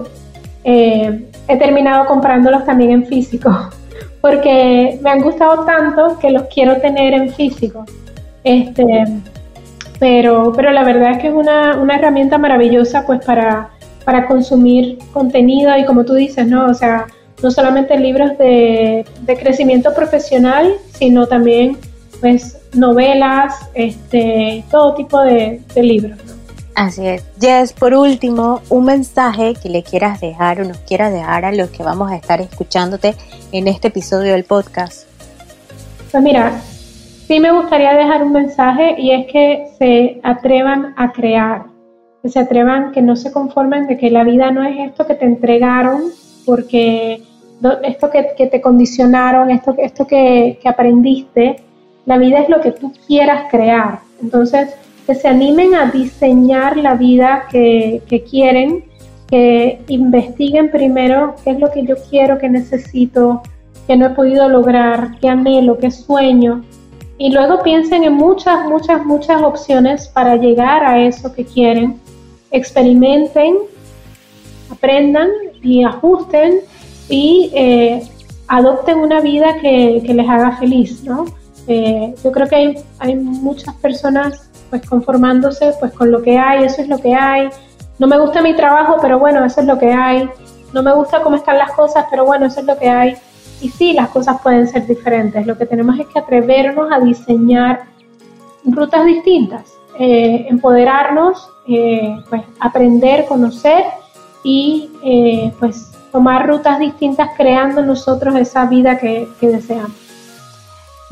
eh, 0.64 1.24
he 1.46 1.56
terminado 1.56 2.04
comprándolos 2.06 2.64
también 2.64 2.90
en 2.90 3.06
físico, 3.06 3.48
porque 4.20 4.98
me 5.00 5.10
han 5.10 5.20
gustado 5.20 5.64
tanto 5.64 6.18
que 6.18 6.30
los 6.30 6.42
quiero 6.52 6.80
tener 6.80 7.14
en 7.14 7.30
físico. 7.32 7.84
Este, 8.42 9.04
pero, 10.00 10.52
pero 10.56 10.72
la 10.72 10.82
verdad 10.82 11.12
es 11.12 11.18
que 11.18 11.28
es 11.28 11.32
una, 11.32 11.78
una 11.78 11.94
herramienta 11.94 12.38
maravillosa 12.38 13.06
pues 13.06 13.24
para, 13.24 13.68
para 14.04 14.26
consumir 14.26 14.98
contenido 15.12 15.78
y 15.78 15.84
como 15.84 16.04
tú 16.04 16.14
dices, 16.14 16.48
¿no? 16.48 16.66
O 16.66 16.74
sea, 16.74 17.06
no 17.40 17.52
solamente 17.52 17.96
libros 18.00 18.36
de, 18.36 19.06
de 19.20 19.36
crecimiento 19.36 19.94
profesional, 19.94 20.74
sino 20.92 21.28
también 21.28 21.78
pues 22.20 22.58
novelas, 22.74 23.54
este, 23.74 24.64
todo 24.72 24.94
tipo 24.94 25.20
de, 25.20 25.60
de 25.72 25.82
libros. 25.84 26.25
Así 26.76 27.06
es. 27.06 27.24
Jess, 27.40 27.72
por 27.72 27.94
último, 27.94 28.60
un 28.68 28.84
mensaje 28.84 29.54
que 29.54 29.70
le 29.70 29.82
quieras 29.82 30.20
dejar 30.20 30.60
o 30.60 30.64
nos 30.64 30.76
quieras 30.80 31.10
dejar 31.10 31.46
a 31.46 31.52
los 31.52 31.70
que 31.70 31.82
vamos 31.82 32.12
a 32.12 32.16
estar 32.16 32.38
escuchándote 32.42 33.14
en 33.50 33.66
este 33.66 33.88
episodio 33.88 34.32
del 34.32 34.44
podcast. 34.44 35.08
Pues 36.12 36.22
mira, 36.22 36.60
sí 37.26 37.40
me 37.40 37.50
gustaría 37.50 37.94
dejar 37.94 38.22
un 38.22 38.32
mensaje 38.32 38.94
y 38.98 39.10
es 39.10 39.26
que 39.32 39.68
se 39.78 40.20
atrevan 40.22 40.92
a 40.98 41.12
crear, 41.12 41.64
que 42.22 42.28
se 42.28 42.40
atrevan, 42.40 42.92
que 42.92 43.00
no 43.00 43.16
se 43.16 43.32
conformen 43.32 43.86
de 43.86 43.96
que 43.96 44.10
la 44.10 44.24
vida 44.24 44.50
no 44.50 44.62
es 44.62 44.90
esto 44.90 45.06
que 45.06 45.14
te 45.14 45.24
entregaron, 45.24 46.10
porque 46.44 47.22
esto 47.84 48.10
que, 48.10 48.48
te 48.48 48.60
condicionaron, 48.60 49.50
esto, 49.50 49.74
esto 49.78 50.06
que, 50.06 50.58
que 50.60 50.68
aprendiste, 50.68 51.56
la 52.04 52.18
vida 52.18 52.40
es 52.40 52.50
lo 52.50 52.60
que 52.60 52.72
tú 52.72 52.92
quieras 53.06 53.46
crear. 53.50 54.00
Entonces, 54.20 54.74
que 55.06 55.14
se 55.14 55.28
animen 55.28 55.74
a 55.74 55.90
diseñar 55.90 56.76
la 56.76 56.94
vida 56.94 57.44
que, 57.50 58.02
quieren, 58.28 58.84
que 59.28 59.80
investiguen 59.86 60.70
primero 60.70 61.36
qué 61.44 61.52
es 61.52 61.60
lo 61.60 61.70
que 61.70 61.86
yo 61.86 61.94
quiero, 62.10 62.38
qué 62.38 62.48
necesito, 62.48 63.42
qué 63.86 63.96
no 63.96 64.06
he 64.06 64.10
podido 64.10 64.48
lograr, 64.48 65.18
qué 65.20 65.28
anhelo, 65.28 65.78
qué 65.78 65.92
sueño. 65.92 66.64
Y 67.18 67.30
luego 67.32 67.62
piensen 67.62 68.02
en 68.02 68.14
muchas, 68.14 68.68
muchas, 68.68 69.04
muchas 69.06 69.40
opciones 69.42 70.08
para 70.08 70.36
llegar 70.36 70.84
a 70.84 71.00
eso 71.00 71.32
que 71.32 71.44
quieren. 71.44 72.00
Experimenten, 72.50 73.54
aprendan 74.70 75.28
y 75.62 75.84
ajusten 75.84 76.60
y 77.08 77.50
eh, 77.54 78.02
adopten 78.48 78.98
una 78.98 79.20
vida 79.20 79.56
que, 79.62 80.02
les 80.04 80.28
haga 80.28 80.56
feliz, 80.56 81.04
¿no? 81.04 81.26
Eh, 81.68 82.14
yo 82.22 82.32
creo 82.32 82.48
que 82.48 82.56
hay, 82.56 82.74
hay 82.98 83.14
muchas 83.14 83.74
personas 83.76 84.45
pues 84.70 84.88
conformándose 84.88 85.72
pues 85.78 85.92
con 85.92 86.10
lo 86.10 86.22
que 86.22 86.38
hay, 86.38 86.64
eso 86.64 86.82
es 86.82 86.88
lo 86.88 86.98
que 86.98 87.14
hay. 87.14 87.48
No 87.98 88.06
me 88.06 88.18
gusta 88.18 88.42
mi 88.42 88.54
trabajo, 88.54 88.96
pero 89.00 89.18
bueno, 89.18 89.44
eso 89.44 89.60
es 89.60 89.66
lo 89.66 89.78
que 89.78 89.92
hay. 89.92 90.28
No 90.72 90.82
me 90.82 90.94
gusta 90.94 91.22
cómo 91.22 91.36
están 91.36 91.58
las 91.58 91.72
cosas, 91.72 92.06
pero 92.10 92.24
bueno, 92.24 92.46
eso 92.46 92.60
es 92.60 92.66
lo 92.66 92.76
que 92.76 92.88
hay. 92.88 93.16
Y 93.60 93.70
sí, 93.70 93.94
las 93.94 94.10
cosas 94.10 94.40
pueden 94.42 94.68
ser 94.68 94.86
diferentes. 94.86 95.46
Lo 95.46 95.56
que 95.56 95.64
tenemos 95.64 95.98
es 95.98 96.06
que 96.08 96.18
atrevernos 96.18 96.92
a 96.92 97.00
diseñar 97.00 97.84
rutas 98.64 99.06
distintas, 99.06 99.72
eh, 99.98 100.46
empoderarnos, 100.50 101.48
eh, 101.68 102.16
pues 102.28 102.42
aprender, 102.60 103.24
conocer 103.26 103.84
y 104.42 104.90
eh, 105.02 105.52
pues 105.58 105.92
tomar 106.12 106.46
rutas 106.46 106.78
distintas 106.78 107.30
creando 107.36 107.82
nosotros 107.82 108.34
esa 108.36 108.66
vida 108.66 108.98
que, 108.98 109.28
que 109.40 109.48
deseamos. 109.48 110.05